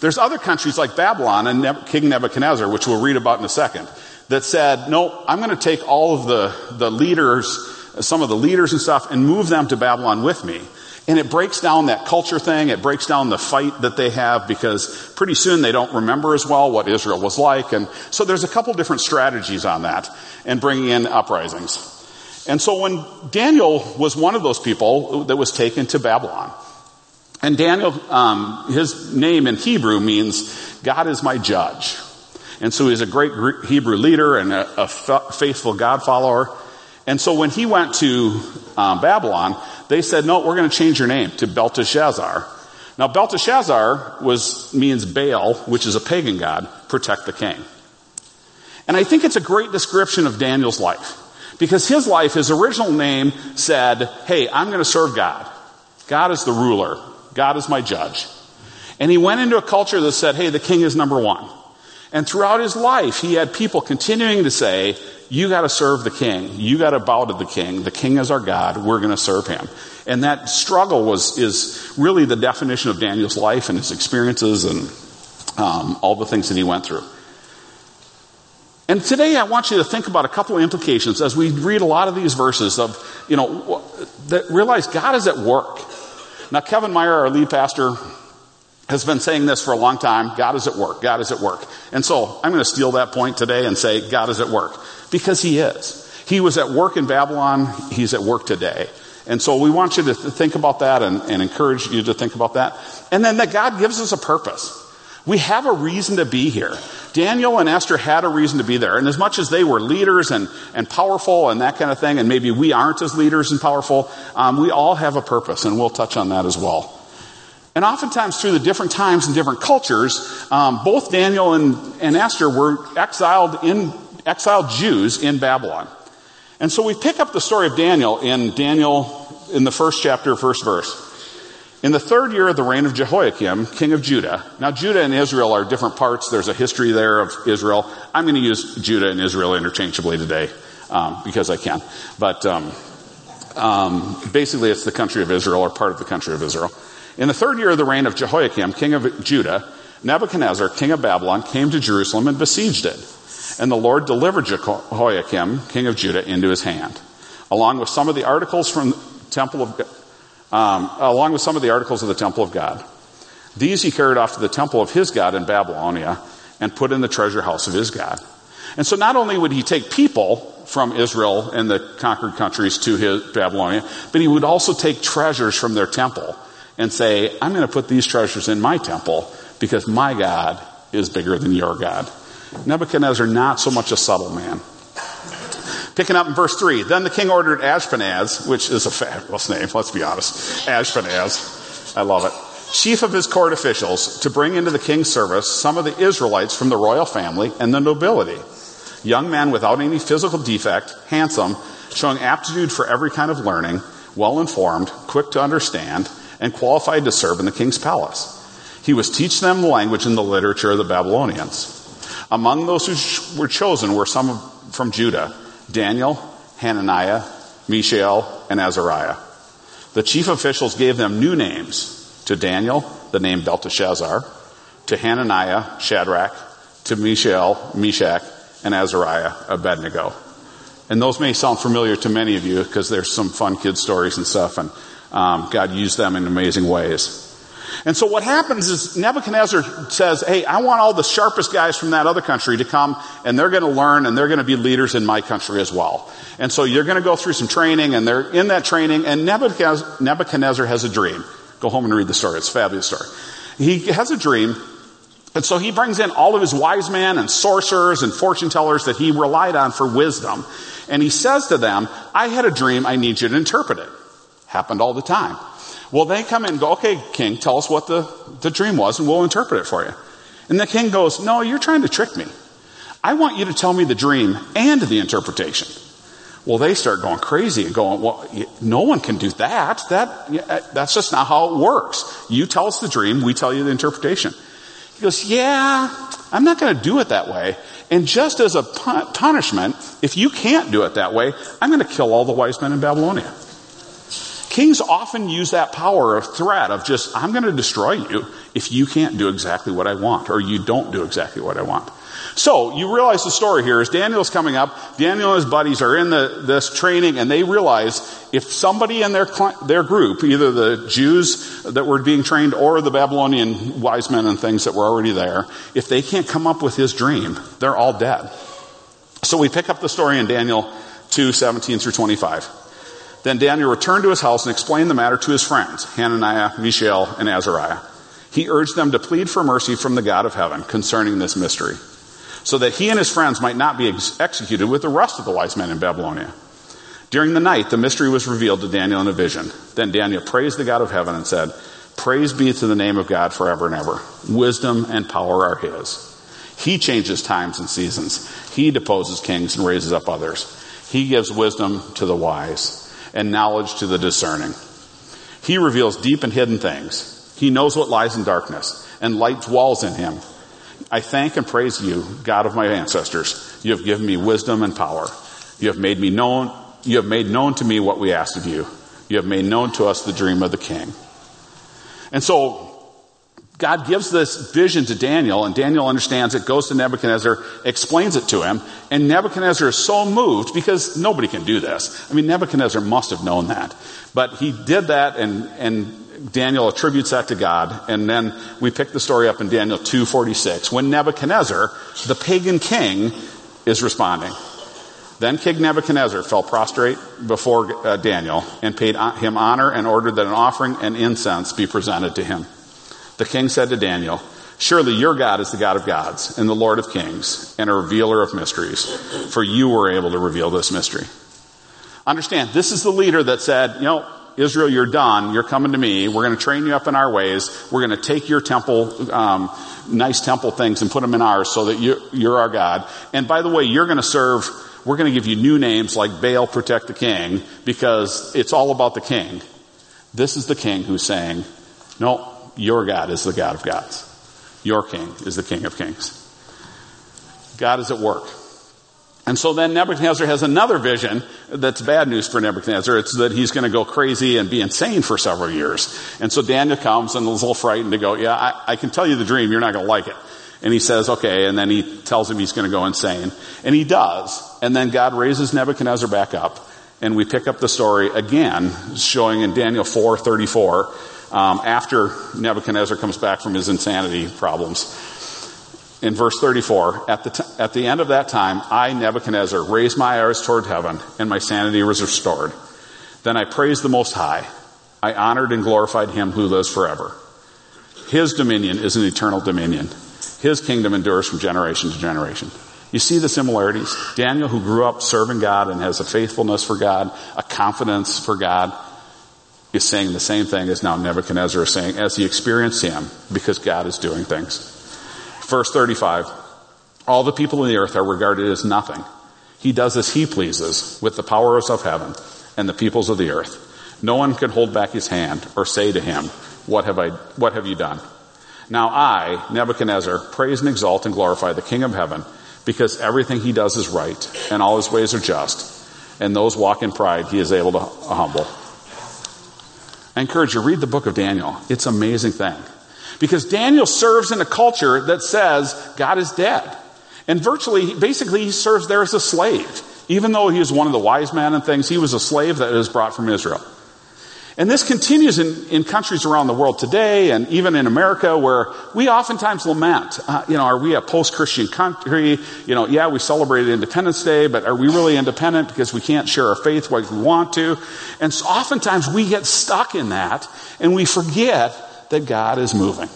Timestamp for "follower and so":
36.02-37.32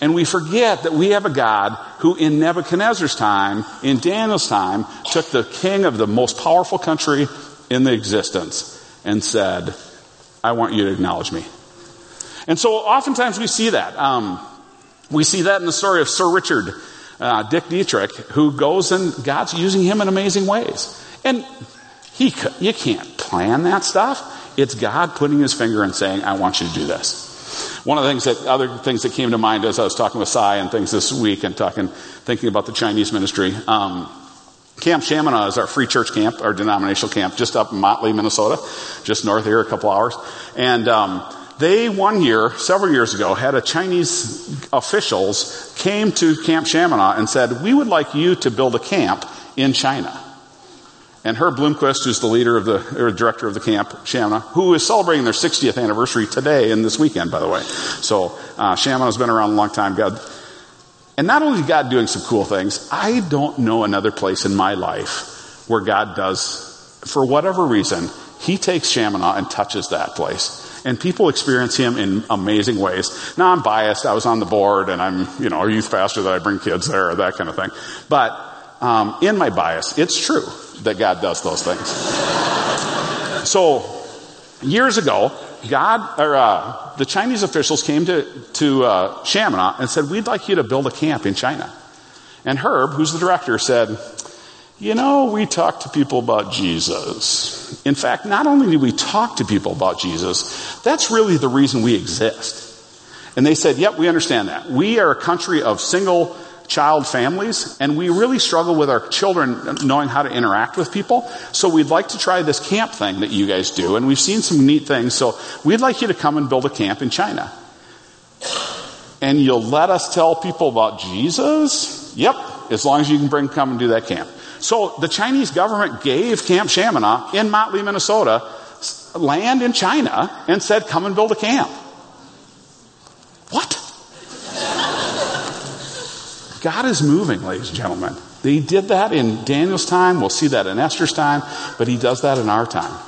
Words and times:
And 0.00 0.16
we 0.16 0.24
forget 0.24 0.82
that 0.82 0.92
we 0.92 1.10
have 1.10 1.26
a 1.26 1.30
God 1.30 1.76
who 2.00 2.16
in 2.16 2.40
Nebuchadnezzar's 2.40 3.14
time, 3.14 3.64
in 3.84 4.00
Daniel's 4.00 4.48
time, 4.48 4.84
took 5.12 5.26
the 5.26 5.44
king 5.44 5.84
of 5.84 5.96
the 5.96 6.08
most 6.08 6.38
powerful 6.38 6.78
country 6.78 7.28
in 7.70 7.84
the 7.84 7.92
existence 7.92 8.72
and 9.04 9.22
said, 9.22 9.72
I 10.44 10.52
want 10.52 10.74
you 10.74 10.84
to 10.84 10.92
acknowledge 10.92 11.32
me. 11.32 11.44
And 12.46 12.58
so 12.58 12.74
oftentimes 12.74 13.38
we 13.38 13.46
see 13.46 13.70
that. 13.70 13.96
Um, 13.96 14.38
we 15.10 15.24
see 15.24 15.42
that 15.42 15.60
in 15.60 15.66
the 15.66 15.72
story 15.72 16.02
of 16.02 16.08
Sir 16.08 16.30
Richard 16.30 16.74
uh, 17.18 17.44
Dick 17.44 17.68
Dietrich, 17.68 18.10
who 18.32 18.52
goes 18.52 18.92
and 18.92 19.14
God's 19.24 19.54
using 19.54 19.82
him 19.82 20.02
in 20.02 20.08
amazing 20.08 20.46
ways. 20.46 21.02
And 21.24 21.46
he, 22.12 22.34
you 22.60 22.74
can't 22.74 23.16
plan 23.16 23.62
that 23.62 23.84
stuff. 23.84 24.58
It's 24.58 24.74
God 24.74 25.14
putting 25.16 25.38
his 25.38 25.54
finger 25.54 25.82
and 25.82 25.94
saying, 25.94 26.22
I 26.22 26.36
want 26.36 26.60
you 26.60 26.68
to 26.68 26.74
do 26.74 26.86
this. 26.86 27.80
One 27.84 27.96
of 27.96 28.04
the 28.04 28.10
things 28.10 28.24
that, 28.24 28.36
other 28.46 28.76
things 28.76 29.02
that 29.02 29.12
came 29.12 29.30
to 29.30 29.38
mind 29.38 29.64
as 29.64 29.78
I 29.78 29.84
was 29.84 29.94
talking 29.94 30.18
with 30.18 30.28
Sai 30.28 30.56
and 30.56 30.70
things 30.70 30.90
this 30.90 31.10
week 31.10 31.44
and 31.44 31.56
talking, 31.56 31.88
thinking 31.88 32.50
about 32.50 32.66
the 32.66 32.72
Chinese 32.72 33.12
ministry, 33.12 33.54
um, 33.66 34.10
Camp 34.84 35.02
Shamineau 35.02 35.48
is 35.48 35.56
our 35.56 35.66
free 35.66 35.86
church 35.86 36.12
camp, 36.12 36.42
our 36.42 36.52
denominational 36.52 37.10
camp, 37.10 37.36
just 37.36 37.56
up 37.56 37.72
in 37.72 37.78
Motley, 37.78 38.12
Minnesota, 38.12 38.62
just 39.02 39.24
north 39.24 39.46
here, 39.46 39.58
a 39.60 39.64
couple 39.64 39.90
hours. 39.90 40.14
And 40.56 40.86
um, 40.88 41.24
they 41.58 41.88
one 41.88 42.20
year, 42.20 42.50
several 42.58 42.92
years 42.92 43.14
ago, 43.14 43.32
had 43.32 43.54
a 43.54 43.62
Chinese 43.62 44.68
officials 44.74 45.74
came 45.78 46.12
to 46.12 46.36
Camp 46.42 46.66
Shamineau 46.66 47.16
and 47.18 47.26
said, 47.26 47.62
"We 47.62 47.72
would 47.72 47.86
like 47.86 48.14
you 48.14 48.34
to 48.34 48.50
build 48.50 48.74
a 48.74 48.78
camp 48.78 49.24
in 49.56 49.72
China." 49.72 50.20
And 51.24 51.38
Herb 51.38 51.56
Bloomquist, 51.56 52.04
who's 52.04 52.20
the 52.20 52.26
leader 52.26 52.58
of 52.58 52.66
the, 52.66 53.02
or 53.02 53.10
director 53.10 53.48
of 53.48 53.54
the 53.54 53.60
camp, 53.60 53.88
Shamineau, 54.04 54.42
who 54.48 54.74
is 54.74 54.86
celebrating 54.86 55.24
their 55.24 55.32
60th 55.32 55.82
anniversary 55.82 56.26
today 56.26 56.70
and 56.72 56.84
this 56.84 56.98
weekend, 56.98 57.30
by 57.30 57.40
the 57.40 57.48
way. 57.48 57.62
So, 57.62 58.38
uh, 58.58 58.76
has 58.76 59.16
been 59.16 59.30
around 59.30 59.52
a 59.52 59.54
long 59.54 59.70
time. 59.70 59.94
God 59.94 60.20
and 61.16 61.26
not 61.26 61.42
only 61.42 61.60
is 61.60 61.66
God 61.66 61.90
doing 61.90 62.06
some 62.06 62.22
cool 62.22 62.44
things, 62.44 62.88
I 62.90 63.20
don't 63.28 63.58
know 63.60 63.84
another 63.84 64.10
place 64.10 64.44
in 64.44 64.54
my 64.54 64.74
life 64.74 65.68
where 65.68 65.80
God 65.80 66.16
does, 66.16 67.00
for 67.06 67.24
whatever 67.24 67.64
reason, 67.64 68.10
He 68.40 68.58
takes 68.58 68.92
Shamineau 68.92 69.36
and 69.36 69.48
touches 69.50 69.90
that 69.90 70.10
place. 70.10 70.82
And 70.84 71.00
people 71.00 71.28
experience 71.28 71.76
Him 71.76 71.96
in 71.96 72.24
amazing 72.28 72.78
ways. 72.78 73.38
Now 73.38 73.52
I'm 73.52 73.62
biased. 73.62 74.06
I 74.06 74.12
was 74.12 74.26
on 74.26 74.40
the 74.40 74.46
board 74.46 74.88
and 74.88 75.00
I'm, 75.00 75.28
you 75.42 75.48
know, 75.48 75.62
a 75.62 75.70
youth 75.70 75.90
pastor 75.90 76.22
that 76.22 76.32
I 76.32 76.38
bring 76.40 76.58
kids 76.58 76.88
there, 76.88 77.10
or 77.10 77.14
that 77.16 77.34
kind 77.34 77.48
of 77.48 77.56
thing. 77.56 77.70
But, 78.08 78.32
um, 78.80 79.16
in 79.22 79.38
my 79.38 79.50
bias, 79.50 79.96
it's 79.98 80.18
true 80.24 80.44
that 80.82 80.98
God 80.98 81.22
does 81.22 81.42
those 81.42 81.62
things. 81.62 81.88
so, 83.48 83.84
years 84.62 84.98
ago, 84.98 85.32
God, 85.68 86.18
or 86.18 86.34
uh, 86.34 86.94
the 86.96 87.04
Chinese 87.04 87.42
officials 87.42 87.82
came 87.82 88.06
to 88.06 88.24
to 88.54 88.84
uh, 88.84 89.24
Shamineau 89.24 89.78
and 89.78 89.88
said, 89.88 90.10
"We'd 90.10 90.26
like 90.26 90.48
you 90.48 90.56
to 90.56 90.64
build 90.64 90.86
a 90.86 90.90
camp 90.90 91.26
in 91.26 91.34
China." 91.34 91.72
And 92.44 92.58
Herb, 92.58 92.90
who's 92.90 93.12
the 93.12 93.18
director, 93.18 93.58
said, 93.58 93.98
"You 94.78 94.94
know, 94.94 95.26
we 95.26 95.46
talk 95.46 95.80
to 95.80 95.88
people 95.88 96.18
about 96.18 96.52
Jesus. 96.52 97.82
In 97.84 97.94
fact, 97.94 98.26
not 98.26 98.46
only 98.46 98.70
do 98.70 98.78
we 98.78 98.92
talk 98.92 99.36
to 99.36 99.44
people 99.44 99.72
about 99.72 99.98
Jesus, 99.98 100.80
that's 100.82 101.10
really 101.10 101.36
the 101.36 101.48
reason 101.48 101.82
we 101.82 101.94
exist." 101.94 102.72
And 103.36 103.44
they 103.44 103.54
said, 103.54 103.76
"Yep, 103.76 103.98
we 103.98 104.08
understand 104.08 104.48
that. 104.48 104.70
We 104.70 104.98
are 105.00 105.10
a 105.10 105.20
country 105.20 105.62
of 105.62 105.80
single." 105.80 106.36
Child 106.66 107.06
families, 107.06 107.76
and 107.78 107.96
we 107.96 108.08
really 108.08 108.38
struggle 108.38 108.74
with 108.74 108.88
our 108.88 109.06
children 109.08 109.76
knowing 109.84 110.08
how 110.08 110.22
to 110.22 110.30
interact 110.30 110.76
with 110.76 110.90
people. 110.92 111.28
So 111.52 111.68
we'd 111.68 111.88
like 111.88 112.08
to 112.08 112.18
try 112.18 112.42
this 112.42 112.58
camp 112.58 112.92
thing 112.92 113.20
that 113.20 113.30
you 113.30 113.46
guys 113.46 113.70
do, 113.70 113.96
and 113.96 114.06
we've 114.06 114.18
seen 114.18 114.40
some 114.40 114.64
neat 114.64 114.86
things. 114.86 115.14
So 115.14 115.38
we'd 115.64 115.80
like 115.80 116.00
you 116.00 116.08
to 116.08 116.14
come 116.14 116.38
and 116.38 116.48
build 116.48 116.64
a 116.64 116.70
camp 116.70 117.02
in 117.02 117.10
China. 117.10 117.52
And 119.20 119.40
you'll 119.40 119.62
let 119.62 119.90
us 119.90 120.14
tell 120.14 120.34
people 120.36 120.68
about 120.68 121.00
Jesus? 121.00 122.14
Yep, 122.16 122.34
as 122.70 122.84
long 122.84 123.00
as 123.00 123.10
you 123.10 123.18
can 123.18 123.28
bring, 123.28 123.48
come 123.48 123.70
and 123.70 123.78
do 123.78 123.88
that 123.88 124.06
camp. 124.06 124.28
So 124.58 124.94
the 125.00 125.08
Chinese 125.08 125.50
government 125.50 126.02
gave 126.02 126.44
Camp 126.46 126.70
Shamineau 126.70 127.34
in 127.34 127.50
Motley, 127.50 127.82
Minnesota, 127.82 128.42
land 129.14 129.62
in 129.62 129.72
China 129.72 130.30
and 130.48 130.62
said, 130.62 130.86
come 130.86 131.04
and 131.04 131.14
build 131.14 131.32
a 131.32 131.36
camp. 131.36 131.70
What? 133.50 133.80
God 136.64 136.86
is 136.86 137.02
moving, 137.02 137.42
ladies 137.42 137.68
and 137.68 137.76
gentlemen. 137.76 138.14
He 138.42 138.58
did 138.58 138.88
that 138.88 139.12
in 139.12 139.44
Daniel's 139.44 139.84
time. 139.84 140.18
We'll 140.18 140.30
see 140.30 140.46
that 140.46 140.66
in 140.66 140.78
Esther's 140.78 141.12
time, 141.12 141.42
but 141.76 141.88
he 141.88 141.98
does 141.98 142.22
that 142.22 142.38
in 142.38 142.48
our 142.48 142.64
time. 142.64 142.98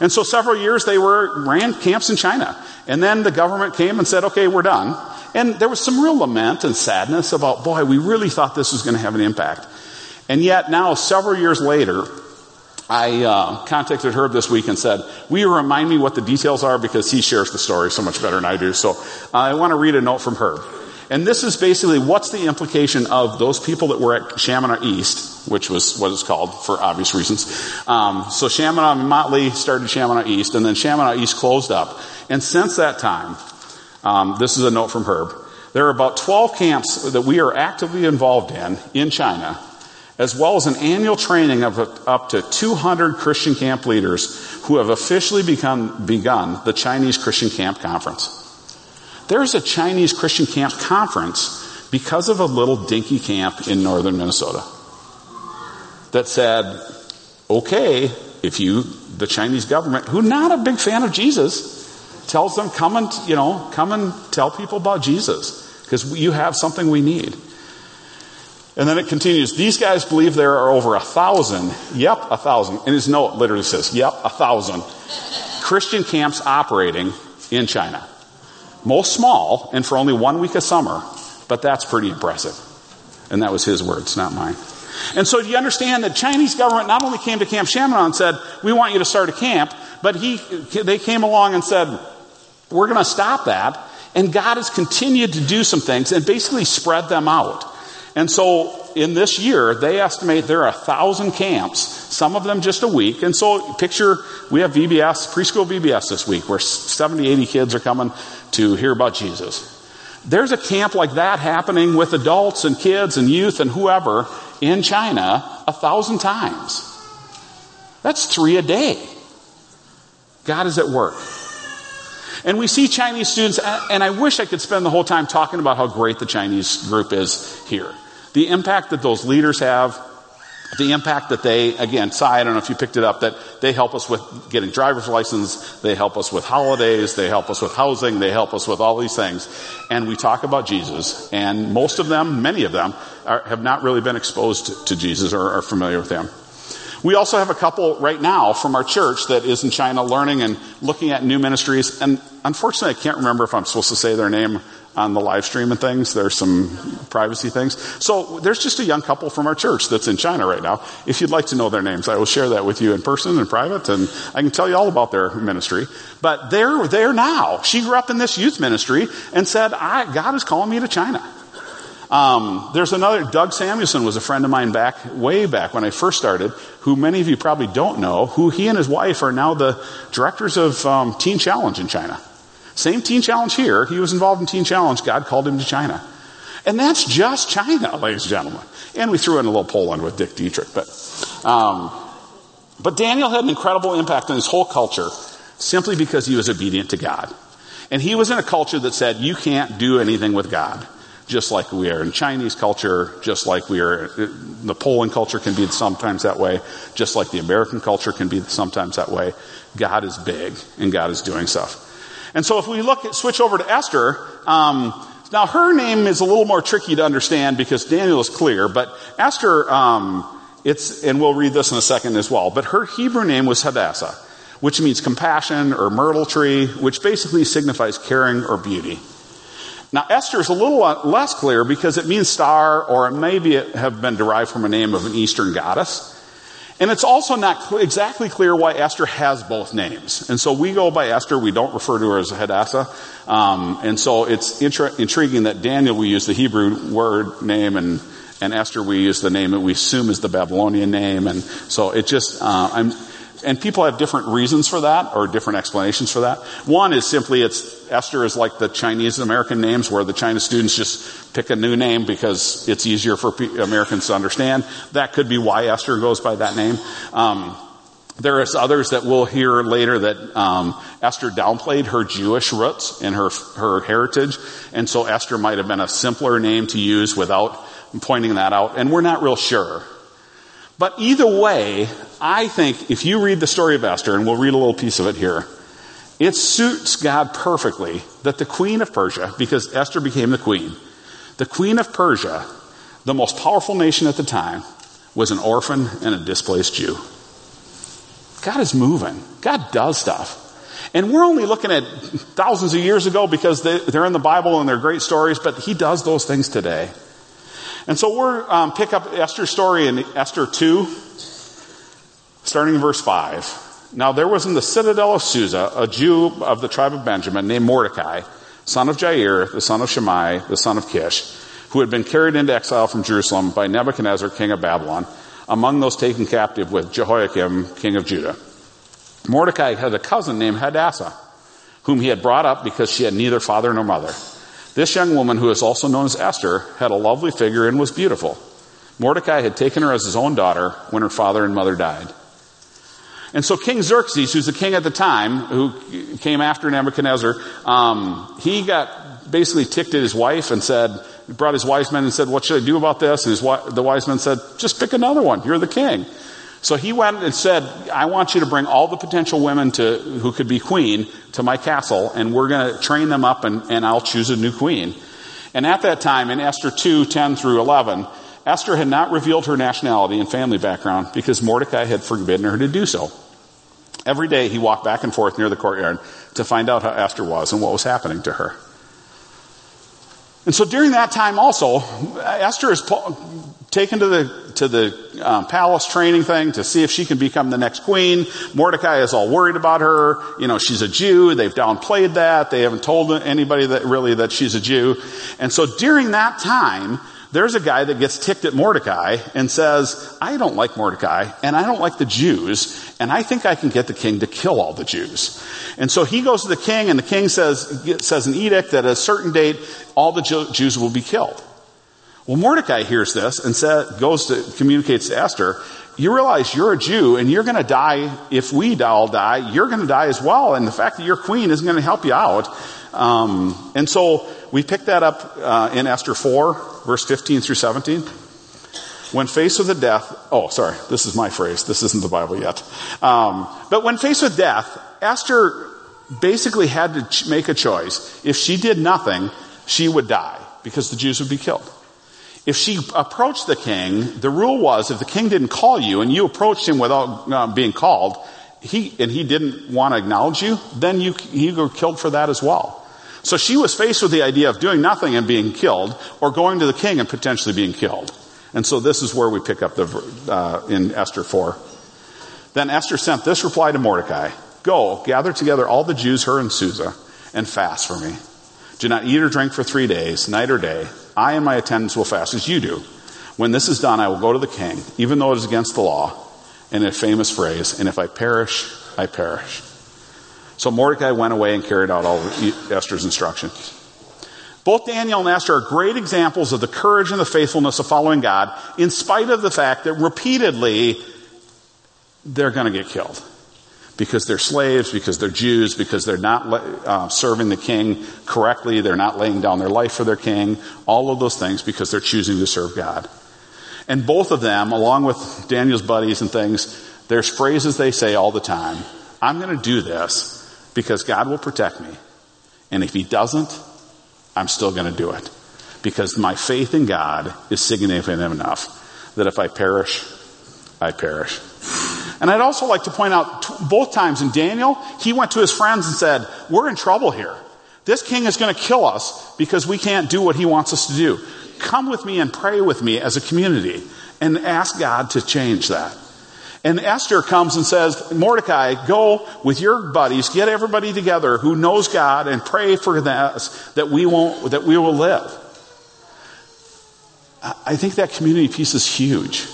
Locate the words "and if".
477.78-477.98, 512.70-512.92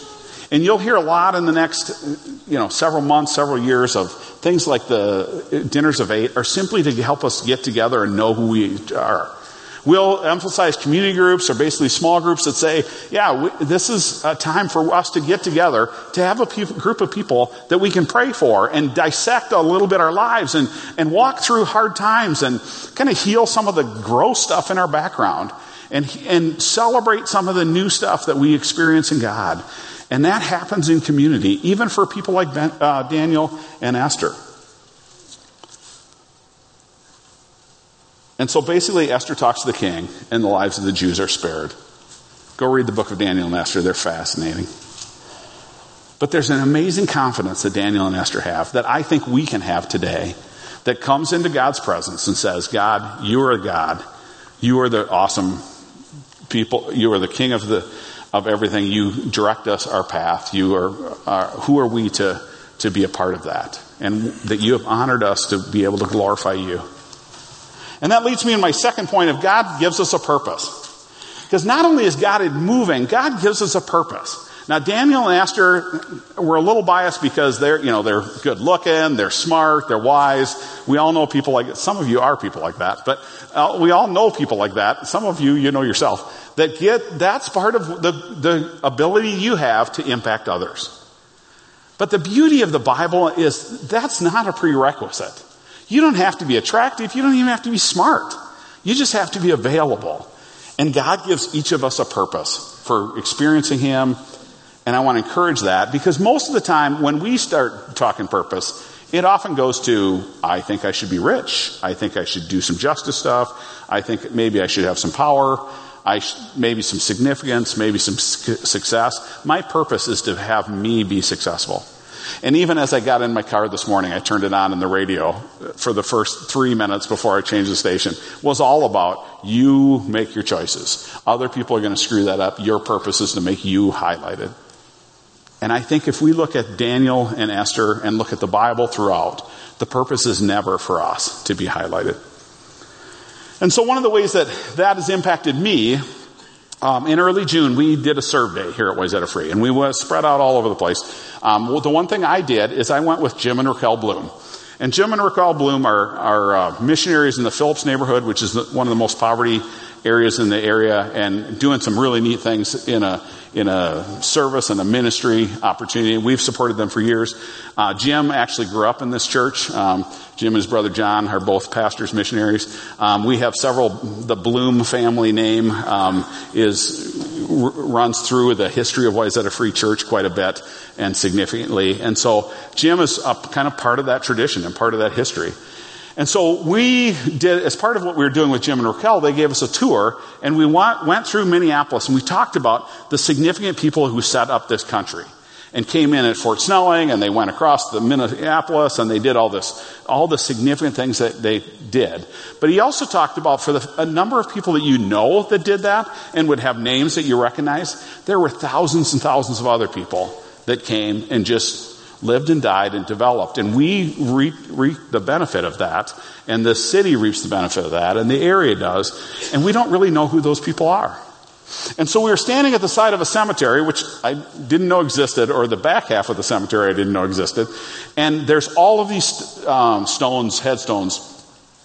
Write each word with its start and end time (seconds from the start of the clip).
And 0.52 0.62
you'll 0.62 0.76
hear 0.76 0.96
a 0.96 1.00
lot 1.00 1.34
in 1.34 1.46
the 1.46 1.52
next, 1.52 2.04
you 2.46 2.58
know, 2.58 2.68
several 2.68 3.00
months, 3.00 3.34
several 3.34 3.58
years 3.58 3.96
of 3.96 4.12
things 4.12 4.66
like 4.66 4.86
the 4.86 5.46
uh, 5.50 5.68
dinners 5.68 5.98
of 5.98 6.10
eight 6.10 6.36
are 6.36 6.44
simply 6.44 6.82
to 6.82 6.92
help 7.02 7.24
us 7.24 7.40
get 7.40 7.64
together 7.64 8.04
and 8.04 8.18
know 8.18 8.34
who 8.34 8.48
we 8.48 8.78
are. 8.94 9.34
We'll 9.86 10.22
emphasize 10.22 10.76
community 10.76 11.14
groups 11.14 11.48
or 11.48 11.54
basically 11.54 11.88
small 11.88 12.20
groups 12.20 12.44
that 12.44 12.52
say, 12.52 12.84
yeah, 13.10 13.44
we, 13.44 13.64
this 13.64 13.88
is 13.88 14.26
a 14.26 14.34
time 14.34 14.68
for 14.68 14.92
us 14.92 15.12
to 15.12 15.22
get 15.22 15.42
together 15.42 15.88
to 16.12 16.20
have 16.20 16.40
a 16.40 16.46
pe- 16.46 16.66
group 16.66 17.00
of 17.00 17.10
people 17.10 17.52
that 17.70 17.78
we 17.78 17.90
can 17.90 18.04
pray 18.04 18.34
for 18.34 18.70
and 18.70 18.94
dissect 18.94 19.52
a 19.52 19.60
little 19.60 19.88
bit 19.88 20.02
our 20.02 20.12
lives 20.12 20.54
and, 20.54 20.68
and 20.98 21.10
walk 21.10 21.40
through 21.40 21.64
hard 21.64 21.96
times 21.96 22.42
and 22.42 22.60
kind 22.94 23.08
of 23.08 23.18
heal 23.18 23.46
some 23.46 23.68
of 23.68 23.74
the 23.74 23.84
gross 23.84 24.42
stuff 24.42 24.70
in 24.70 24.76
our 24.76 24.86
background 24.86 25.50
and, 25.90 26.14
and 26.26 26.62
celebrate 26.62 27.26
some 27.26 27.48
of 27.48 27.54
the 27.54 27.64
new 27.64 27.88
stuff 27.88 28.26
that 28.26 28.36
we 28.36 28.54
experience 28.54 29.12
in 29.12 29.18
God. 29.18 29.64
And 30.12 30.26
that 30.26 30.42
happens 30.42 30.90
in 30.90 31.00
community, 31.00 31.58
even 31.66 31.88
for 31.88 32.06
people 32.06 32.34
like 32.34 32.52
ben, 32.52 32.70
uh, 32.82 33.04
Daniel 33.04 33.58
and 33.80 33.96
Esther. 33.96 34.34
And 38.38 38.50
so 38.50 38.60
basically, 38.60 39.10
Esther 39.10 39.34
talks 39.34 39.62
to 39.62 39.72
the 39.72 39.78
king, 39.78 40.08
and 40.30 40.44
the 40.44 40.48
lives 40.48 40.76
of 40.76 40.84
the 40.84 40.92
Jews 40.92 41.18
are 41.18 41.28
spared. 41.28 41.72
Go 42.58 42.70
read 42.70 42.86
the 42.86 42.92
book 42.92 43.10
of 43.10 43.16
Daniel 43.16 43.46
and 43.46 43.56
Esther, 43.56 43.80
they're 43.80 43.94
fascinating. 43.94 44.66
But 46.18 46.30
there's 46.30 46.50
an 46.50 46.60
amazing 46.60 47.06
confidence 47.06 47.62
that 47.62 47.72
Daniel 47.72 48.06
and 48.06 48.14
Esther 48.14 48.42
have 48.42 48.70
that 48.72 48.86
I 48.86 49.02
think 49.02 49.26
we 49.26 49.46
can 49.46 49.62
have 49.62 49.88
today 49.88 50.34
that 50.84 51.00
comes 51.00 51.32
into 51.32 51.48
God's 51.48 51.80
presence 51.80 52.26
and 52.26 52.36
says, 52.36 52.68
God, 52.68 53.24
you 53.24 53.40
are 53.40 53.56
God. 53.56 54.04
You 54.60 54.80
are 54.80 54.90
the 54.90 55.08
awesome 55.08 55.62
people. 56.52 56.92
You 56.92 57.12
are 57.12 57.18
the 57.18 57.28
king 57.28 57.52
of 57.52 57.66
the 57.66 57.84
of 58.32 58.46
everything. 58.46 58.86
You 58.86 59.12
direct 59.12 59.66
us 59.66 59.86
our 59.86 60.04
path. 60.04 60.54
You 60.54 60.76
are, 60.76 61.18
are 61.26 61.48
who 61.48 61.78
are 61.80 61.86
we 61.88 62.10
to 62.10 62.40
to 62.78 62.90
be 62.90 63.04
a 63.04 63.08
part 63.08 63.34
of 63.34 63.44
that? 63.44 63.80
And 64.00 64.22
that 64.22 64.58
you 64.58 64.74
have 64.74 64.86
honored 64.86 65.22
us 65.22 65.46
to 65.50 65.58
be 65.70 65.84
able 65.84 65.98
to 65.98 66.06
glorify 66.06 66.54
you. 66.54 66.80
And 68.00 68.10
that 68.12 68.24
leads 68.24 68.44
me 68.44 68.52
to 68.52 68.58
my 68.58 68.72
second 68.72 69.08
point 69.08 69.30
of 69.30 69.40
God 69.40 69.80
gives 69.80 70.00
us 70.00 70.12
a 70.12 70.18
purpose. 70.18 70.78
Because 71.44 71.64
not 71.64 71.84
only 71.84 72.04
is 72.04 72.16
God 72.16 72.42
moving, 72.52 73.06
God 73.06 73.40
gives 73.42 73.62
us 73.62 73.74
a 73.74 73.80
purpose. 73.80 74.50
Now 74.72 74.78
Daniel 74.78 75.28
and 75.28 75.38
Esther 75.38 76.00
were 76.38 76.56
a 76.56 76.60
little 76.62 76.82
biased 76.82 77.20
because 77.20 77.60
they're, 77.60 77.78
you 77.78 77.90
know, 77.90 78.00
they're 78.00 78.22
good 78.42 78.58
looking, 78.58 79.16
they're 79.16 79.28
smart, 79.28 79.86
they're 79.86 79.98
wise. 79.98 80.56
We 80.88 80.96
all 80.96 81.12
know 81.12 81.26
people 81.26 81.52
like 81.52 81.76
some 81.76 81.98
of 81.98 82.08
you 82.08 82.20
are 82.20 82.38
people 82.38 82.62
like 82.62 82.78
that, 82.78 83.00
but 83.04 83.18
uh, 83.52 83.76
we 83.78 83.90
all 83.90 84.08
know 84.08 84.30
people 84.30 84.56
like 84.56 84.72
that. 84.76 85.06
Some 85.06 85.26
of 85.26 85.42
you, 85.42 85.56
you 85.56 85.72
know 85.72 85.82
yourself 85.82 86.54
that 86.56 86.78
get 86.78 87.18
that's 87.18 87.50
part 87.50 87.74
of 87.74 88.00
the 88.00 88.12
the 88.12 88.80
ability 88.82 89.28
you 89.32 89.56
have 89.56 89.92
to 89.92 90.10
impact 90.10 90.48
others. 90.48 90.88
But 91.98 92.10
the 92.10 92.18
beauty 92.18 92.62
of 92.62 92.72
the 92.72 92.78
Bible 92.78 93.28
is 93.28 93.86
that's 93.88 94.22
not 94.22 94.46
a 94.46 94.54
prerequisite. 94.54 95.44
You 95.88 96.00
don't 96.00 96.16
have 96.16 96.38
to 96.38 96.46
be 96.46 96.56
attractive. 96.56 97.14
You 97.14 97.20
don't 97.20 97.34
even 97.34 97.48
have 97.48 97.64
to 97.64 97.70
be 97.70 97.76
smart. 97.76 98.32
You 98.84 98.94
just 98.94 99.12
have 99.12 99.32
to 99.32 99.38
be 99.38 99.50
available. 99.50 100.26
And 100.78 100.94
God 100.94 101.26
gives 101.26 101.54
each 101.54 101.72
of 101.72 101.84
us 101.84 101.98
a 101.98 102.06
purpose 102.06 102.82
for 102.86 103.18
experiencing 103.18 103.78
Him 103.78 104.16
And 104.84 104.96
I 104.96 105.00
want 105.00 105.18
to 105.18 105.24
encourage 105.24 105.60
that 105.60 105.92
because 105.92 106.18
most 106.18 106.48
of 106.48 106.54
the 106.54 106.60
time 106.60 107.02
when 107.02 107.20
we 107.20 107.38
start 107.38 107.94
talking 107.94 108.26
purpose, 108.26 108.88
it 109.12 109.24
often 109.24 109.54
goes 109.54 109.80
to, 109.82 110.24
I 110.42 110.60
think 110.60 110.84
I 110.84 110.92
should 110.92 111.10
be 111.10 111.18
rich. 111.18 111.78
I 111.82 111.94
think 111.94 112.16
I 112.16 112.24
should 112.24 112.48
do 112.48 112.60
some 112.60 112.78
justice 112.78 113.16
stuff. 113.16 113.86
I 113.88 114.00
think 114.00 114.32
maybe 114.32 114.60
I 114.60 114.66
should 114.66 114.84
have 114.84 114.98
some 114.98 115.12
power. 115.12 115.58
I 116.04 116.18
sh- 116.18 116.34
maybe 116.56 116.82
some 116.82 116.98
significance, 116.98 117.76
maybe 117.76 117.98
some 117.98 118.16
success. 118.16 119.44
My 119.44 119.62
purpose 119.62 120.08
is 120.08 120.22
to 120.22 120.34
have 120.34 120.68
me 120.68 121.04
be 121.04 121.20
successful. 121.20 121.84
And 122.42 122.56
even 122.56 122.78
as 122.78 122.92
I 122.92 123.00
got 123.00 123.22
in 123.22 123.32
my 123.32 123.42
car 123.42 123.68
this 123.68 123.86
morning, 123.86 124.12
I 124.12 124.18
turned 124.18 124.44
it 124.44 124.52
on 124.52 124.72
in 124.72 124.80
the 124.80 124.86
radio 124.86 125.32
for 125.76 125.92
the 125.92 126.02
first 126.02 126.50
three 126.50 126.74
minutes 126.74 127.06
before 127.06 127.36
I 127.36 127.40
changed 127.40 127.70
the 127.70 127.76
station. 127.76 128.14
was 128.42 128.60
all 128.60 128.84
about 128.84 129.44
you 129.44 130.00
make 130.08 130.34
your 130.34 130.44
choices. 130.44 131.14
Other 131.26 131.48
people 131.48 131.76
are 131.76 131.80
going 131.80 131.94
to 131.94 132.00
screw 132.00 132.24
that 132.24 132.40
up. 132.40 132.58
Your 132.60 132.80
purpose 132.80 133.20
is 133.20 133.34
to 133.34 133.40
make 133.40 133.64
you 133.64 133.90
highlighted. 133.90 134.52
And 135.62 135.72
I 135.72 135.78
think 135.78 136.08
if 136.08 136.20
we 136.20 136.32
look 136.32 136.56
at 136.56 136.76
Daniel 136.76 137.28
and 137.28 137.48
Esther 137.48 138.00
and 138.02 138.18
look 138.18 138.32
at 138.32 138.40
the 138.40 138.48
Bible 138.48 138.88
throughout, 138.88 139.48
the 139.78 139.86
purpose 139.86 140.26
is 140.26 140.42
never 140.42 140.76
for 140.76 141.00
us 141.00 141.44
to 141.44 141.54
be 141.54 141.66
highlighted. 141.66 142.18
And 143.60 143.72
so 143.72 143.84
one 143.84 143.96
of 143.96 144.02
the 144.02 144.10
ways 144.10 144.32
that 144.32 144.48
that 144.74 144.96
has 144.96 145.08
impacted 145.08 145.54
me, 145.54 146.00
um, 146.82 147.06
in 147.06 147.20
early 147.20 147.44
June, 147.44 147.76
we 147.76 147.94
did 147.94 148.18
a 148.18 148.22
survey 148.22 148.72
here 148.72 148.90
at 148.90 148.98
Wayzata 148.98 149.32
Free, 149.32 149.52
and 149.52 149.62
we 149.62 149.70
were 149.70 149.92
spread 149.92 150.24
out 150.24 150.40
all 150.40 150.56
over 150.56 150.68
the 150.68 150.74
place. 150.74 151.00
Um, 151.44 151.68
well, 151.68 151.80
the 151.80 151.90
one 151.90 152.08
thing 152.08 152.24
I 152.24 152.40
did 152.40 152.72
is 152.72 152.90
I 152.90 152.98
went 152.98 153.20
with 153.20 153.38
Jim 153.38 153.60
and 153.60 153.68
Raquel 153.68 153.96
Bloom. 153.96 154.30
And 154.80 154.92
Jim 154.92 155.12
and 155.12 155.22
Raquel 155.22 155.54
Bloom 155.54 155.86
are, 155.86 156.08
are 156.18 156.56
uh, 156.56 156.80
missionaries 156.80 157.38
in 157.38 157.44
the 157.44 157.52
Phillips 157.52 157.86
neighborhood, 157.86 158.24
which 158.24 158.42
is 158.42 158.54
the, 158.54 158.64
one 158.64 158.88
of 158.88 158.90
the 158.90 158.96
most 158.96 159.20
poverty 159.20 159.62
areas 160.04 160.38
in 160.38 160.48
the 160.48 160.58
area, 160.58 161.00
and 161.00 161.58
doing 161.58 161.80
some 161.80 161.98
really 161.98 162.20
neat 162.20 162.40
things 162.40 162.88
in 162.88 163.02
a 163.02 163.22
in 163.54 163.68
a 163.68 164.22
service 164.22 164.70
and 164.70 164.80
a 164.80 164.84
ministry 164.84 165.48
opportunity. 165.62 166.16
We've 166.16 166.40
supported 166.40 166.78
them 166.78 166.88
for 166.88 167.00
years. 167.00 167.34
Uh, 167.76 167.92
Jim 167.94 168.30
actually 168.30 168.68
grew 168.68 168.86
up 168.86 169.02
in 169.02 169.10
this 169.10 169.26
church. 169.26 169.70
Um, 169.70 170.06
Jim 170.36 170.54
and 170.54 170.56
his 170.56 170.66
brother 170.66 170.88
John 170.88 171.28
are 171.28 171.38
both 171.38 171.70
pastors, 171.70 172.14
missionaries. 172.14 172.80
Um, 172.98 173.24
we 173.24 173.38
have 173.38 173.54
several. 173.54 173.90
The 173.90 174.36
Bloom 174.36 174.84
family 174.84 175.32
name 175.32 175.70
um, 175.70 176.24
is 176.54 177.46
r- 177.50 177.70
runs 177.70 178.26
through 178.26 178.54
the 178.54 178.70
history 178.70 179.06
of 179.06 179.14
Wayzata 179.14 179.52
Free 179.52 179.72
Church 179.72 180.06
quite 180.06 180.24
a 180.24 180.30
bit 180.30 180.62
and 180.98 181.16
significantly. 181.16 182.00
And 182.00 182.16
so 182.16 182.52
Jim 182.74 183.00
is 183.00 183.18
a, 183.18 183.34
kind 183.34 183.68
of 183.68 183.76
part 183.76 183.98
of 183.98 184.06
that 184.06 184.22
tradition 184.22 184.64
and 184.64 184.74
part 184.74 184.94
of 184.94 185.00
that 185.00 185.12
history. 185.12 185.52
And 186.16 186.28
so 186.28 186.62
we 186.62 187.12
did, 187.12 187.62
as 187.62 187.74
part 187.74 187.96
of 187.96 188.04
what 188.04 188.16
we 188.16 188.24
were 188.24 188.30
doing 188.30 188.50
with 188.50 188.62
Jim 188.62 188.78
and 188.78 188.86
Raquel, 188.86 189.20
they 189.20 189.32
gave 189.32 189.50
us 189.50 189.62
a 189.62 189.72
tour 189.72 190.20
and 190.42 190.56
we 190.56 190.66
went 190.66 191.26
through 191.26 191.46
Minneapolis 191.46 192.08
and 192.08 192.14
we 192.14 192.20
talked 192.20 192.56
about 192.56 192.88
the 193.10 193.18
significant 193.18 193.78
people 193.78 194.08
who 194.08 194.20
set 194.20 194.50
up 194.50 194.68
this 194.68 194.84
country 194.84 195.24
and 195.74 195.88
came 195.88 196.12
in 196.12 196.26
at 196.26 196.36
Fort 196.36 196.60
Snelling 196.60 197.10
and 197.10 197.22
they 197.22 197.30
went 197.30 197.48
across 197.48 197.90
the 197.90 198.00
Minneapolis 198.00 198.98
and 198.98 199.10
they 199.10 199.18
did 199.18 199.36
all 199.36 199.48
this, 199.48 200.02
all 200.06 200.28
the 200.28 200.36
significant 200.36 200.94
things 200.94 201.18
that 201.18 201.40
they 201.40 201.60
did. 201.90 202.26
But 202.60 202.68
he 202.68 202.80
also 202.80 203.06
talked 203.06 203.38
about 203.38 203.62
for 203.62 203.72
the, 203.72 204.02
a 204.02 204.06
number 204.06 204.38
of 204.38 204.52
people 204.52 204.74
that 204.74 204.82
you 204.82 204.98
know 204.98 205.44
that 205.44 205.64
did 205.64 205.80
that 205.80 206.10
and 206.34 206.46
would 206.48 206.60
have 206.60 206.78
names 206.78 207.14
that 207.14 207.22
you 207.22 207.40
recognize, 207.40 208.22
there 208.26 208.38
were 208.38 208.50
thousands 208.50 209.14
and 209.14 209.22
thousands 209.22 209.60
of 209.60 209.66
other 209.66 209.88
people 209.88 210.38
that 210.66 210.84
came 210.84 211.26
and 211.30 211.46
just 211.46 211.92
lived 212.22 212.50
and 212.50 212.62
died 212.62 212.94
and 212.94 213.04
developed. 213.04 213.58
And 213.58 213.74
we 213.74 214.14
reap, 214.18 214.54
reap, 214.70 214.96
the 215.10 215.20
benefit 215.20 215.64
of 215.64 215.78
that, 215.78 216.14
and 216.46 216.64
the 216.64 216.74
city 216.74 217.16
reaps 217.16 217.42
the 217.42 217.48
benefit 217.48 217.84
of 217.84 217.90
that, 217.92 218.16
and 218.16 218.30
the 218.30 218.40
area 218.40 218.74
does, 218.74 219.50
and 219.52 219.64
we 219.64 219.72
don't 219.72 219.90
really 219.90 220.10
know 220.10 220.28
who 220.28 220.40
those 220.40 220.60
people 220.60 220.88
are. 220.88 221.18
And 221.98 222.08
so 222.08 222.20
we 222.20 222.30
were 222.30 222.36
standing 222.36 222.74
at 222.74 222.80
the 222.80 222.88
side 222.88 223.14
of 223.14 223.20
a 223.20 223.24
cemetery, 223.24 223.82
which 223.82 224.04
I 224.22 224.34
didn't 224.34 224.88
know 224.88 225.00
existed, 225.00 225.50
or 225.50 225.66
the 225.66 225.76
back 225.76 226.06
half 226.06 226.28
of 226.28 226.36
the 226.36 226.42
cemetery 226.42 226.90
I 226.90 226.96
didn't 226.96 227.12
know 227.12 227.24
existed, 227.24 227.66
and 228.16 228.46
there's 228.46 228.74
all 228.74 229.00
of 229.00 229.08
these 229.08 229.64
um, 229.66 230.06
stones, 230.06 230.60
headstones, 230.60 231.28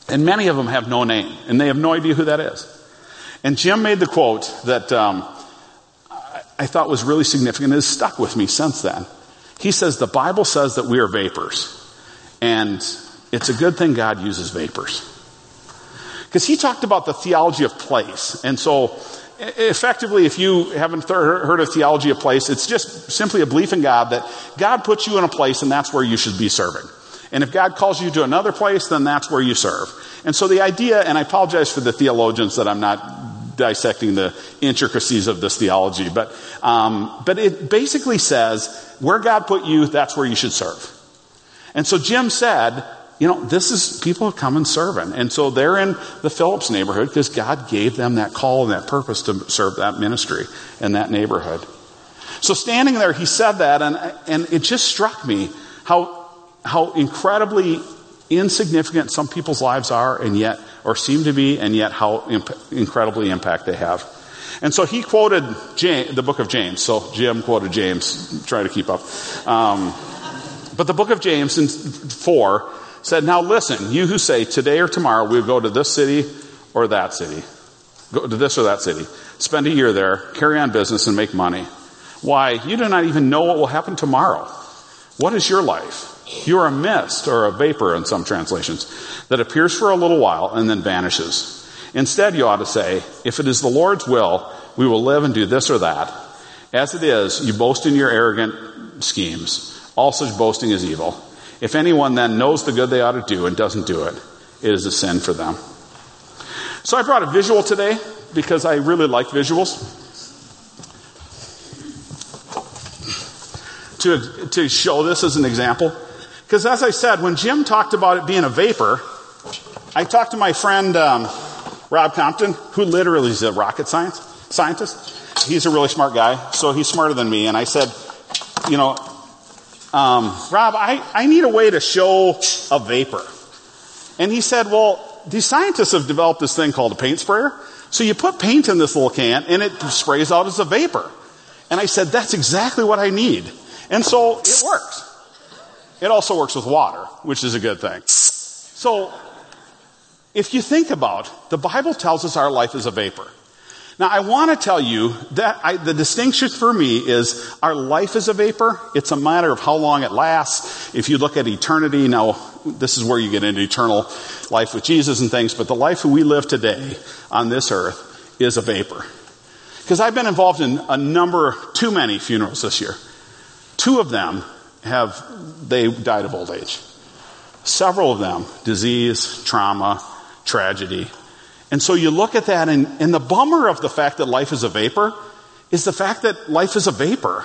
and 0.10 0.26
many 0.26 0.48
of 0.48 0.56
them 0.56 0.68
have 0.68 0.88
no 0.88 1.04
name, 1.04 1.36
and 1.48 1.60
they 1.60 1.68
have 1.68 1.78
no 1.78 1.94
idea 1.94 2.14
who 2.14 2.26
that 2.26 2.40
is. 2.40 2.74
And 3.44 3.58
Jim 3.58 3.82
made 3.82 4.00
the 4.00 4.08
quote 4.08 4.52
that 4.66 4.92
um, 4.92 5.24
I 6.60 6.66
thought 6.66 6.90
was 6.90 7.04
really 7.04 7.24
significant 7.24 7.66
and 7.66 7.74
has 7.74 7.86
stuck 7.86 8.20
with 8.20 8.36
me 8.36 8.48
since 8.48 8.82
then. 8.82 9.06
He 9.60 9.72
says 9.72 9.98
the 9.98 10.08
Bible 10.08 10.46
says 10.46 10.76
that 10.76 10.86
we 10.86 11.00
are 11.00 11.08
vapors. 11.08 11.74
And 12.42 12.76
it's 13.32 13.50
a 13.50 13.54
good 13.54 13.78
thing 13.78 13.94
God 13.94 14.22
uses 14.22 14.52
vapors. 14.52 15.14
Because 16.26 16.46
he 16.46 16.58
talked 16.58 16.84
about 16.84 17.06
the 17.06 17.14
theology 17.14 17.64
of 17.64 17.78
place. 17.80 18.44
And 18.44 18.60
so, 18.60 19.00
effectively, 19.40 20.26
if 20.26 20.38
you 20.38 20.72
haven't 20.72 21.08
heard 21.08 21.60
of 21.60 21.70
theology 21.74 22.10
of 22.10 22.20
place, 22.20 22.50
it's 22.50 22.68
just 22.68 23.12
simply 23.12 23.42
a 23.42 23.46
belief 23.46 23.74
in 23.74 23.82
God 23.82 24.12
that 24.12 24.30
God 24.58 24.84
puts 24.84 25.08
you 25.08 25.18
in 25.18 25.24
a 25.24 25.30
place 25.30 25.62
and 25.62 25.72
that's 25.72 25.94
where 25.94 26.04
you 26.04 26.18
should 26.18 26.38
be 26.38 26.50
serving. 26.50 26.88
And 27.32 27.44
if 27.44 27.52
God 27.52 27.76
calls 27.76 28.02
you 28.02 28.12
to 28.12 28.24
another 28.24 28.52
place, 28.52 28.88
then 28.88 29.04
that's 29.04 29.30
where 29.30 29.42
you 29.42 29.54
serve. 29.54 29.90
And 30.26 30.36
so 30.36 30.48
the 30.48 30.62
idea, 30.62 31.02
and 31.02 31.18
I 31.18 31.22
apologize 31.22 31.72
for 31.72 31.82
the 31.82 31.92
theologians 31.92 32.56
that 32.56 32.68
I'm 32.68 32.80
not 32.80 33.27
dissecting 33.58 34.16
the 34.16 34.34
intricacies 34.62 35.28
of 35.28 35.42
this 35.42 35.58
theology, 35.58 36.08
but, 36.10 36.34
um, 36.64 37.12
but 37.26 37.38
it 37.38 37.70
basically 37.70 38.18
says 38.18 38.96
where 39.00 39.20
God 39.20 39.48
put 39.48 39.66
you, 39.66 39.86
that's 39.88 40.16
where 40.16 40.26
you 40.26 40.36
should 40.36 40.54
serve. 40.54 40.94
And 41.76 41.86
so 41.86 41.98
Jim 41.98 42.30
said, 42.30 42.84
you 43.20 43.28
know, 43.28 43.44
this 43.46 43.72
is 43.72 44.00
people 44.00 44.30
have 44.30 44.40
come 44.40 44.58
and 44.58 44.68
serving. 44.68 45.14
And 45.14 45.32
so 45.32 45.50
they're 45.50 45.78
in 45.78 45.96
the 46.22 46.30
Phillips 46.30 46.70
neighborhood 46.70 47.10
because 47.10 47.30
God 47.30 47.68
gave 47.70 47.98
them 47.98 48.16
that 48.16 48.34
call 48.34 48.64
and 48.64 48.72
that 48.72 48.88
purpose 48.88 49.24
to 49.24 49.50
serve 49.50 49.78
that 49.78 50.00
ministry 50.00 50.46
in 50.80 50.94
that 50.94 51.10
neighborhood. 51.10 51.66
So 52.42 52.54
standing 52.54 52.96
there, 52.96 53.14
he 53.14 53.26
said 53.26 53.54
that, 53.54 53.82
and, 53.82 53.98
and 54.28 54.54
it 54.54 54.60
just 54.60 54.86
struck 54.86 55.26
me 55.26 55.50
how, 55.84 56.30
how 56.64 56.94
incredibly 56.94 57.80
insignificant 58.30 59.10
some 59.12 59.28
people's 59.28 59.62
lives 59.62 59.90
are, 59.90 60.22
and 60.22 60.38
yet, 60.38 60.60
or 60.88 60.96
seem 60.96 61.26
to 61.26 61.34
be, 61.34 61.60
and 61.60 61.76
yet 61.76 61.92
how 61.92 62.24
imp- 62.30 62.72
incredibly 62.72 63.30
impact 63.30 63.66
they 63.66 63.76
have. 63.76 64.06
And 64.62 64.74
so 64.74 64.86
he 64.86 65.04
quoted 65.04 65.44
James, 65.76 66.16
the 66.16 66.24
book 66.24 66.40
of 66.40 66.48
James. 66.48 66.82
So 66.82 67.12
Jim 67.14 67.44
quoted 67.44 67.74
James, 67.74 68.46
trying 68.48 68.66
to 68.66 68.74
keep 68.74 68.88
up. 68.88 69.02
Um, 69.46 69.94
but 70.78 70.88
the 70.88 70.94
book 70.94 71.10
of 71.10 71.20
James 71.20 71.58
in 71.58 71.68
4 71.68 72.72
said, 73.02 73.26
Now 73.26 73.42
listen, 73.42 73.92
you 73.92 74.08
who 74.08 74.18
say, 74.18 74.46
today 74.46 74.80
or 74.80 74.88
tomorrow 74.88 75.28
we'll 75.28 75.46
go 75.46 75.60
to 75.60 75.70
this 75.70 75.94
city 75.94 76.24
or 76.74 76.88
that 76.88 77.14
city, 77.14 77.44
go 78.14 78.26
to 78.26 78.38
this 78.38 78.58
or 78.58 78.64
that 78.64 78.80
city, 78.80 79.04
spend 79.40 79.68
a 79.68 79.72
year 79.72 79.92
there, 79.92 80.32
carry 80.36 80.58
on 80.58 80.72
business, 80.72 81.06
and 81.08 81.18
make 81.18 81.34
money. 81.34 81.64
Why? 82.22 82.52
You 82.52 82.78
do 82.78 82.88
not 82.88 83.04
even 83.04 83.30
know 83.30 83.44
what 83.44 83.58
will 83.58 83.68
happen 83.68 83.98
tomorrow. 83.98 84.46
What 85.18 85.34
is 85.34 85.50
your 85.50 85.62
life? 85.62 86.17
You 86.46 86.60
are 86.60 86.68
a 86.68 86.72
mist 86.72 87.28
or 87.28 87.46
a 87.46 87.52
vapor 87.52 87.96
in 87.96 88.06
some 88.06 88.24
translations 88.24 88.86
that 89.30 89.40
appears 89.40 89.78
for 89.78 89.92
a 89.92 89.96
little 89.96 90.20
while 90.20 90.52
and 90.54 90.70
then 90.70 90.82
vanishes. 90.82 91.54
Instead, 91.94 92.36
you 92.36 92.46
ought 92.48 92.58
to 92.58 92.66
say, 92.66 92.98
if 93.24 93.40
it 93.40 93.48
is 93.48 93.62
the 93.62 93.68
Lord's 93.68 94.08
will, 94.08 94.52
we 94.76 94.88
will 94.88 95.04
live 95.04 95.24
and 95.24 95.34
do 95.34 95.46
this 95.46 95.70
or 95.70 95.80
that. 95.80 96.14
As 96.74 96.94
it 96.94 97.04
is, 97.04 97.46
you 97.46 97.54
boast 97.54 97.86
in 97.86 97.96
your 97.96 98.12
arrogant 98.12 99.04
schemes. 99.04 99.74
All 99.96 100.12
such 100.12 100.38
boasting 100.38 100.72
is 100.72 100.84
evil. 100.86 101.22
If 101.62 101.76
anyone 101.76 102.16
then 102.16 102.38
knows 102.38 102.66
the 102.66 102.72
good 102.72 102.90
they 102.90 103.02
ought 103.02 103.14
to 103.14 103.24
do 103.36 103.46
and 103.46 103.56
doesn't 103.56 103.88
do 103.88 104.04
it, 104.04 104.14
it 104.62 104.74
is 104.74 104.86
a 104.86 104.92
sin 104.92 105.20
for 105.20 105.34
them. 105.34 105.56
So 106.84 106.98
I 106.98 107.04
brought 107.04 107.24
a 107.24 107.32
visual 107.32 107.64
today 107.64 107.98
because 108.34 108.66
I 108.66 108.76
really 108.76 109.08
like 109.08 109.28
visuals. 109.28 110.04
To, 114.02 114.48
to 114.50 114.70
show 114.70 115.04
this 115.04 115.24
as 115.24 115.38
an 115.38 115.46
example. 115.46 115.92
Because 116.48 116.66
as 116.66 116.82
I 116.82 116.92
said, 116.92 117.22
when 117.22 117.36
Jim 117.36 117.66
talked 117.66 117.94
about 117.94 118.20
it 118.20 118.26
being 118.26 118.46
a 118.46 118.50
vapor, 118.50 119.02
I 119.94 120.06
talked 120.06 120.32
to 120.32 120.38
my 120.38 120.54
friend 120.54 120.96
um, 120.96 121.28
Rob 121.90 122.14
Compton, 122.14 122.54
who 122.72 122.86
literally 122.86 123.32
is 123.32 123.44
a 123.44 123.52
rocket 123.52 123.90
science 123.90 124.22
scientist. 124.50 125.46
He's 125.46 125.66
a 125.66 125.70
really 125.70 125.90
smart 125.90 126.14
guy, 126.14 126.52
so 126.52 126.72
he's 126.72 126.88
smarter 126.88 127.14
than 127.14 127.30
me. 127.30 127.48
And 127.48 127.58
I 127.58 127.66
said, 127.66 127.92
you 128.72 128.78
know, 128.78 128.92
um, 129.92 130.34
Rob, 130.50 130.74
I, 130.78 131.06
I 131.14 131.26
need 131.26 131.44
a 131.44 131.50
way 131.50 131.70
to 131.70 131.82
show 131.82 132.40
a 132.72 132.80
vapor. 132.80 133.24
And 134.18 134.32
he 134.32 134.40
said, 134.40 134.68
well, 134.68 135.22
these 135.28 135.46
scientists 135.46 135.92
have 135.92 136.08
developed 136.08 136.40
this 136.40 136.56
thing 136.56 136.72
called 136.72 136.94
a 136.94 136.96
paint 136.96 137.20
sprayer. 137.20 137.52
So 137.90 138.06
you 138.06 138.14
put 138.14 138.40
paint 138.40 138.70
in 138.70 138.78
this 138.78 138.96
little 138.96 139.10
can 139.10 139.44
and 139.50 139.62
it 139.62 139.74
sprays 139.92 140.32
out 140.32 140.48
as 140.48 140.60
a 140.60 140.66
vapor. 140.66 141.12
And 141.70 141.78
I 141.78 141.88
said, 141.88 142.08
that's 142.08 142.34
exactly 142.34 142.86
what 142.86 143.00
I 143.00 143.10
need. 143.10 143.52
And 143.90 144.06
so 144.06 144.40
it 144.40 144.64
works. 144.64 145.17
It 146.00 146.12
also 146.12 146.38
works 146.38 146.56
with 146.56 146.66
water, 146.66 147.06
which 147.24 147.44
is 147.44 147.56
a 147.56 147.60
good 147.60 147.80
thing. 147.80 148.02
So 148.06 149.12
if 150.34 150.54
you 150.54 150.62
think 150.62 150.92
about, 150.92 151.50
the 151.50 151.58
Bible 151.58 151.94
tells 151.94 152.24
us 152.24 152.38
our 152.38 152.52
life 152.52 152.76
is 152.76 152.86
a 152.86 152.92
vapor. 152.92 153.28
Now, 154.00 154.10
I 154.10 154.20
want 154.20 154.52
to 154.52 154.64
tell 154.64 154.80
you 154.80 155.14
that 155.32 155.60
I, 155.64 155.78
the 155.78 155.94
distinction 155.94 156.50
for 156.50 156.72
me 156.72 156.98
is 156.98 157.58
our 157.64 157.74
life 157.74 158.16
is 158.16 158.28
a 158.28 158.34
vapor. 158.34 158.80
It's 158.94 159.12
a 159.12 159.16
matter 159.16 159.52
of 159.52 159.60
how 159.60 159.76
long 159.76 160.04
it 160.04 160.12
lasts. 160.12 160.94
If 160.94 161.10
you 161.10 161.18
look 161.18 161.36
at 161.36 161.48
eternity, 161.48 162.08
now 162.08 162.34
this 162.64 163.00
is 163.00 163.04
where 163.04 163.18
you 163.18 163.32
get 163.32 163.44
into 163.44 163.62
eternal 163.62 164.06
life 164.52 164.76
with 164.76 164.84
Jesus 164.84 165.20
and 165.20 165.32
things, 165.32 165.56
but 165.56 165.68
the 165.68 165.74
life 165.74 166.06
we 166.06 166.24
live 166.24 166.48
today 166.48 166.96
on 167.32 167.50
this 167.50 167.72
earth 167.72 168.36
is 168.40 168.58
a 168.58 168.62
vapor. 168.62 169.04
Because 169.82 170.00
I've 170.00 170.14
been 170.14 170.28
involved 170.28 170.62
in 170.62 170.80
a 170.90 170.98
number, 170.98 171.56
too 171.74 171.90
many 171.90 172.20
funerals 172.20 172.62
this 172.62 172.80
year. 172.80 172.94
Two 173.78 174.00
of 174.00 174.12
them 174.12 174.44
have, 174.84 175.24
they 175.68 175.92
died 175.92 176.26
of 176.26 176.34
old 176.34 176.52
age. 176.52 176.80
Several 177.64 178.12
of 178.12 178.20
them, 178.20 178.46
disease, 178.64 179.44
trauma, 179.44 180.02
tragedy. 180.46 181.08
And 181.72 181.82
so 181.82 181.94
you 181.94 182.12
look 182.12 182.36
at 182.36 182.46
that, 182.46 182.70
and, 182.70 182.88
and 183.00 183.14
the 183.14 183.20
bummer 183.20 183.68
of 183.68 183.82
the 183.82 183.90
fact 183.90 184.18
that 184.18 184.26
life 184.26 184.54
is 184.54 184.64
a 184.64 184.70
vapor 184.70 185.14
is 185.72 185.84
the 185.84 185.94
fact 185.94 186.22
that 186.22 186.50
life 186.50 186.76
is 186.76 186.88
a 186.88 186.92
vapor. 186.92 187.44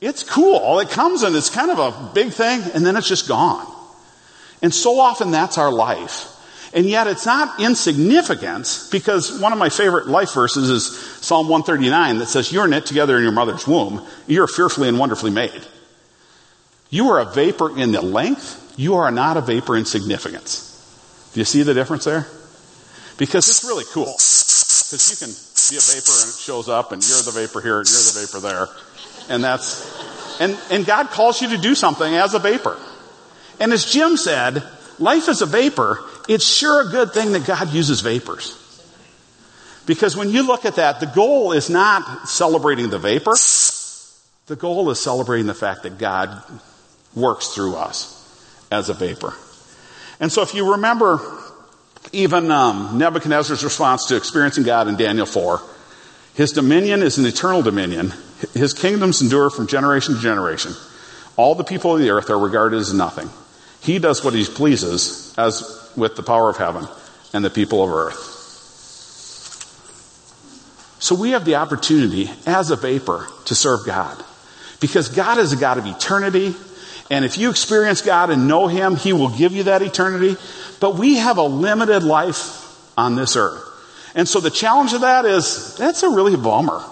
It's 0.00 0.22
cool. 0.22 0.78
It 0.78 0.90
comes 0.90 1.22
and 1.22 1.36
it's 1.36 1.50
kind 1.50 1.70
of 1.70 1.78
a 1.78 2.14
big 2.14 2.32
thing, 2.32 2.62
and 2.72 2.86
then 2.86 2.96
it's 2.96 3.08
just 3.08 3.28
gone. 3.28 3.66
And 4.62 4.72
so 4.72 4.98
often 4.98 5.30
that's 5.30 5.58
our 5.58 5.70
life. 5.70 6.34
And 6.74 6.86
yet 6.86 7.06
it's 7.06 7.24
not 7.24 7.60
insignificance 7.60 8.88
because 8.90 9.40
one 9.40 9.52
of 9.52 9.58
my 9.58 9.70
favorite 9.70 10.06
life 10.06 10.34
verses 10.34 10.68
is 10.68 10.98
Psalm 11.24 11.48
139 11.48 12.18
that 12.18 12.26
says, 12.26 12.52
You're 12.52 12.68
knit 12.68 12.84
together 12.86 13.16
in 13.16 13.22
your 13.22 13.32
mother's 13.32 13.66
womb. 13.66 14.06
You're 14.26 14.46
fearfully 14.46 14.88
and 14.88 14.98
wonderfully 14.98 15.30
made. 15.30 15.66
You 16.90 17.10
are 17.10 17.20
a 17.20 17.24
vapor 17.24 17.78
in 17.78 17.92
the 17.92 18.00
length. 18.00 18.74
You 18.76 18.96
are 18.96 19.10
not 19.10 19.36
a 19.36 19.40
vapor 19.40 19.76
in 19.76 19.84
significance. 19.84 20.64
Do 21.34 21.40
you 21.40 21.44
see 21.44 21.62
the 21.62 21.74
difference 21.74 22.04
there? 22.04 22.26
Because 23.18 23.48
it's 23.48 23.64
really 23.64 23.84
cool. 23.92 24.06
Because 24.06 25.10
you 25.10 25.26
can 25.26 25.34
be 25.70 25.76
a 25.76 25.84
vapor 25.84 26.12
and 26.22 26.30
it 26.30 26.38
shows 26.38 26.68
up 26.68 26.92
and 26.92 27.06
you're 27.06 27.22
the 27.22 27.32
vapor 27.32 27.60
here 27.60 27.80
and 27.80 27.88
you're 27.88 27.98
the 27.98 28.26
vapor 28.26 28.40
there. 28.40 28.66
And 29.28 29.44
that's, 29.44 30.40
and, 30.40 30.58
and 30.70 30.86
God 30.86 31.08
calls 31.08 31.42
you 31.42 31.48
to 31.50 31.58
do 31.58 31.74
something 31.74 32.14
as 32.14 32.34
a 32.34 32.38
vapor. 32.38 32.78
And 33.60 33.72
as 33.72 33.84
Jim 33.84 34.16
said, 34.16 34.62
life 34.98 35.28
is 35.28 35.42
a 35.42 35.46
vapor. 35.46 36.02
It's 36.28 36.46
sure 36.46 36.88
a 36.88 36.90
good 36.90 37.12
thing 37.12 37.32
that 37.32 37.44
God 37.44 37.72
uses 37.72 38.00
vapors. 38.00 38.54
Because 39.84 40.16
when 40.16 40.30
you 40.30 40.46
look 40.46 40.64
at 40.64 40.76
that, 40.76 41.00
the 41.00 41.06
goal 41.06 41.52
is 41.52 41.68
not 41.68 42.28
celebrating 42.28 42.90
the 42.90 42.98
vapor. 42.98 43.34
The 44.46 44.56
goal 44.56 44.90
is 44.90 45.02
celebrating 45.02 45.46
the 45.46 45.54
fact 45.54 45.82
that 45.82 45.98
God 45.98 46.42
works 47.18 47.48
through 47.48 47.76
us 47.76 48.14
as 48.70 48.88
a 48.88 48.94
vapor. 48.94 49.34
And 50.20 50.30
so 50.32 50.42
if 50.42 50.54
you 50.54 50.72
remember 50.72 51.20
even 52.12 52.50
um, 52.50 52.98
Nebuchadnezzar's 52.98 53.64
response 53.64 54.06
to 54.06 54.16
experiencing 54.16 54.64
God 54.64 54.88
in 54.88 54.96
Daniel 54.96 55.26
4, 55.26 55.60
his 56.34 56.52
dominion 56.52 57.02
is 57.02 57.18
an 57.18 57.26
eternal 57.26 57.62
dominion. 57.62 58.12
His 58.54 58.72
kingdoms 58.72 59.20
endure 59.20 59.50
from 59.50 59.66
generation 59.66 60.14
to 60.14 60.20
generation. 60.20 60.72
All 61.36 61.54
the 61.54 61.64
people 61.64 61.94
of 61.94 62.00
the 62.00 62.10
earth 62.10 62.30
are 62.30 62.38
regarded 62.38 62.78
as 62.78 62.94
nothing. 62.94 63.28
He 63.80 63.98
does 63.98 64.24
what 64.24 64.34
he 64.34 64.44
pleases, 64.44 65.34
as 65.38 65.92
with 65.96 66.16
the 66.16 66.22
power 66.22 66.50
of 66.50 66.56
heaven 66.56 66.86
and 67.32 67.44
the 67.44 67.50
people 67.50 67.82
of 67.82 67.90
earth. 67.90 68.36
So 71.00 71.14
we 71.14 71.30
have 71.30 71.44
the 71.44 71.56
opportunity 71.56 72.30
as 72.46 72.70
a 72.70 72.76
vapor 72.76 73.28
to 73.46 73.54
serve 73.54 73.86
God. 73.86 74.22
Because 74.80 75.08
God 75.08 75.38
is 75.38 75.52
a 75.52 75.56
God 75.56 75.78
of 75.78 75.86
eternity. 75.86 76.54
And 77.10 77.24
if 77.24 77.38
you 77.38 77.50
experience 77.50 78.02
God 78.02 78.30
and 78.30 78.48
know 78.48 78.66
Him, 78.66 78.96
He 78.96 79.12
will 79.12 79.30
give 79.30 79.52
you 79.52 79.64
that 79.64 79.82
eternity. 79.82 80.36
But 80.80 80.96
we 80.96 81.16
have 81.16 81.38
a 81.38 81.42
limited 81.42 82.02
life 82.02 82.66
on 82.98 83.16
this 83.16 83.36
earth. 83.36 83.64
And 84.14 84.28
so 84.28 84.40
the 84.40 84.50
challenge 84.50 84.92
of 84.92 85.02
that 85.02 85.24
is, 85.24 85.76
that's 85.76 86.02
a 86.02 86.08
really 86.08 86.36
bummer. 86.36 86.82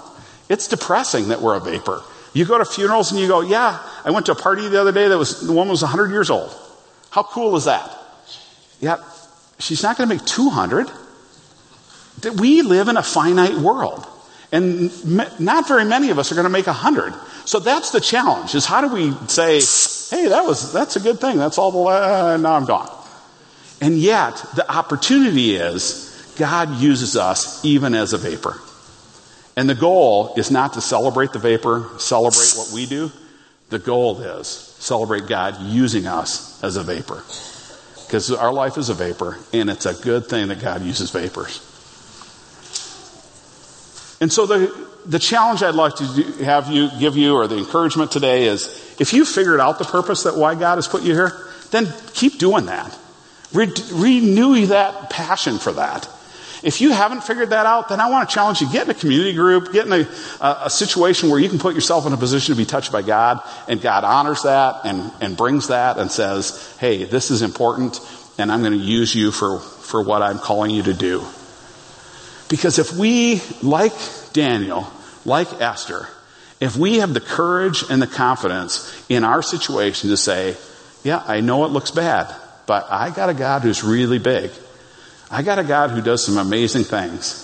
It's 0.48 0.68
depressing 0.68 1.28
that 1.28 1.40
we're 1.40 1.56
a 1.56 1.60
vapor. 1.60 2.02
You 2.32 2.44
go 2.44 2.58
to 2.58 2.64
funerals 2.64 3.10
and 3.12 3.20
you 3.20 3.28
go, 3.28 3.40
yeah, 3.40 3.82
I 4.04 4.10
went 4.10 4.26
to 4.26 4.32
a 4.32 4.36
party 4.36 4.68
the 4.68 4.80
other 4.80 4.92
day 4.92 5.08
that 5.08 5.18
was, 5.18 5.40
the 5.46 5.52
woman 5.52 5.70
was 5.70 5.82
100 5.82 6.10
years 6.10 6.30
old. 6.30 6.54
How 7.10 7.22
cool 7.22 7.56
is 7.56 7.64
that? 7.64 7.90
Yeah, 8.80 8.98
she's 9.58 9.82
not 9.82 9.96
going 9.96 10.08
to 10.08 10.14
make 10.14 10.24
200. 10.26 10.90
We 12.38 12.62
live 12.62 12.88
in 12.88 12.96
a 12.96 13.02
finite 13.02 13.54
world. 13.54 14.06
And 14.52 15.40
not 15.40 15.66
very 15.66 15.84
many 15.84 16.10
of 16.10 16.18
us 16.18 16.30
are 16.30 16.34
going 16.34 16.44
to 16.44 16.50
make 16.50 16.66
100. 16.66 17.14
So 17.46 17.58
that's 17.58 17.90
the 17.90 18.00
challenge 18.00 18.54
is 18.54 18.66
how 18.66 18.80
do 18.80 18.88
we 18.94 19.12
say, 19.28 19.60
hey, 20.10 20.28
that 20.28 20.44
was, 20.44 20.72
that's 20.72 20.96
a 20.96 21.00
good 21.00 21.20
thing. 21.20 21.36
That's 21.36 21.58
all 21.58 21.72
the, 21.72 21.78
uh, 21.78 22.36
now 22.36 22.54
I'm 22.54 22.64
gone. 22.64 22.90
And 23.80 23.98
yet 23.98 24.44
the 24.54 24.70
opportunity 24.70 25.56
is 25.56 26.34
God 26.38 26.76
uses 26.76 27.16
us 27.16 27.64
even 27.64 27.94
as 27.94 28.12
a 28.12 28.18
vapor. 28.18 28.60
And 29.56 29.68
the 29.68 29.74
goal 29.74 30.34
is 30.36 30.50
not 30.50 30.74
to 30.74 30.80
celebrate 30.80 31.32
the 31.32 31.38
vapor, 31.38 31.88
celebrate 31.98 32.52
what 32.56 32.70
we 32.72 32.86
do. 32.86 33.10
The 33.70 33.78
goal 33.78 34.20
is 34.20 34.46
celebrate 34.78 35.26
God 35.26 35.60
using 35.62 36.06
us 36.06 36.62
as 36.62 36.76
a 36.76 36.82
vapor. 36.82 37.22
Because 38.06 38.30
our 38.30 38.52
life 38.52 38.78
is 38.78 38.88
a 38.88 38.94
vapor, 38.94 39.36
and 39.52 39.68
it's 39.68 39.86
a 39.86 39.94
good 39.94 40.26
thing 40.26 40.48
that 40.48 40.60
God 40.60 40.82
uses 40.82 41.10
vapors. 41.10 41.58
And 44.20 44.32
so 44.32 44.46
the, 44.46 44.88
the 45.06 45.18
challenge 45.18 45.62
I'd 45.62 45.74
like 45.74 45.96
to 45.96 46.14
do, 46.14 46.22
have 46.44 46.70
you 46.70 46.90
give 46.98 47.16
you, 47.16 47.34
or 47.34 47.46
the 47.46 47.58
encouragement 47.58 48.10
today 48.10 48.46
is, 48.46 48.66
if 48.98 49.12
you 49.12 49.24
figured 49.24 49.60
out 49.60 49.78
the 49.78 49.84
purpose 49.84 50.24
that 50.24 50.36
why 50.36 50.54
God 50.54 50.76
has 50.76 50.88
put 50.88 51.02
you 51.02 51.14
here, 51.14 51.32
then 51.70 51.92
keep 52.12 52.38
doing 52.38 52.66
that. 52.66 52.96
Re- 53.52 53.72
renew 53.92 54.66
that 54.66 55.10
passion 55.10 55.58
for 55.58 55.72
that. 55.72 56.08
If 56.62 56.80
you 56.80 56.90
haven't 56.90 57.22
figured 57.22 57.50
that 57.50 57.66
out, 57.66 57.90
then 57.90 58.00
I 58.00 58.10
want 58.10 58.28
to 58.28 58.34
challenge 58.34 58.60
you. 58.60 58.72
Get 58.72 58.84
in 58.84 58.90
a 58.90 58.94
community 58.94 59.34
group, 59.34 59.72
get 59.72 59.86
in 59.86 59.92
a, 59.92 60.08
a, 60.40 60.58
a, 60.64 60.70
situation 60.70 61.30
where 61.30 61.38
you 61.38 61.48
can 61.48 61.58
put 61.58 61.74
yourself 61.74 62.06
in 62.06 62.12
a 62.12 62.16
position 62.16 62.54
to 62.54 62.58
be 62.58 62.64
touched 62.64 62.90
by 62.90 63.02
God, 63.02 63.40
and 63.68 63.80
God 63.80 64.02
honors 64.02 64.42
that 64.42 64.80
and, 64.84 65.12
and 65.20 65.36
brings 65.36 65.68
that 65.68 65.98
and 65.98 66.10
says, 66.10 66.76
hey, 66.80 67.04
this 67.04 67.30
is 67.30 67.42
important, 67.42 68.00
and 68.38 68.50
I'm 68.50 68.62
going 68.62 68.72
to 68.72 68.84
use 68.84 69.14
you 69.14 69.30
for, 69.30 69.60
for 69.60 70.02
what 70.02 70.22
I'm 70.22 70.38
calling 70.38 70.72
you 70.72 70.82
to 70.84 70.94
do. 70.94 71.24
Because 72.48 72.78
if 72.78 72.92
we, 72.92 73.42
like 73.62 73.92
Daniel, 74.32 74.90
like 75.26 75.60
Esther, 75.60 76.08
if 76.60 76.76
we 76.76 76.98
have 76.98 77.12
the 77.12 77.20
courage 77.20 77.84
and 77.90 78.00
the 78.00 78.06
confidence 78.06 79.04
in 79.08 79.24
our 79.24 79.42
situation 79.42 80.10
to 80.10 80.16
say, 80.16 80.56
yeah, 81.04 81.22
I 81.26 81.40
know 81.40 81.64
it 81.64 81.68
looks 81.68 81.90
bad, 81.90 82.34
but 82.66 82.86
I 82.90 83.10
got 83.10 83.28
a 83.28 83.34
God 83.34 83.62
who's 83.62 83.84
really 83.84 84.18
big. 84.18 84.50
I 85.30 85.42
got 85.42 85.58
a 85.58 85.64
God 85.64 85.90
who 85.90 86.00
does 86.00 86.24
some 86.24 86.38
amazing 86.38 86.84
things. 86.84 87.42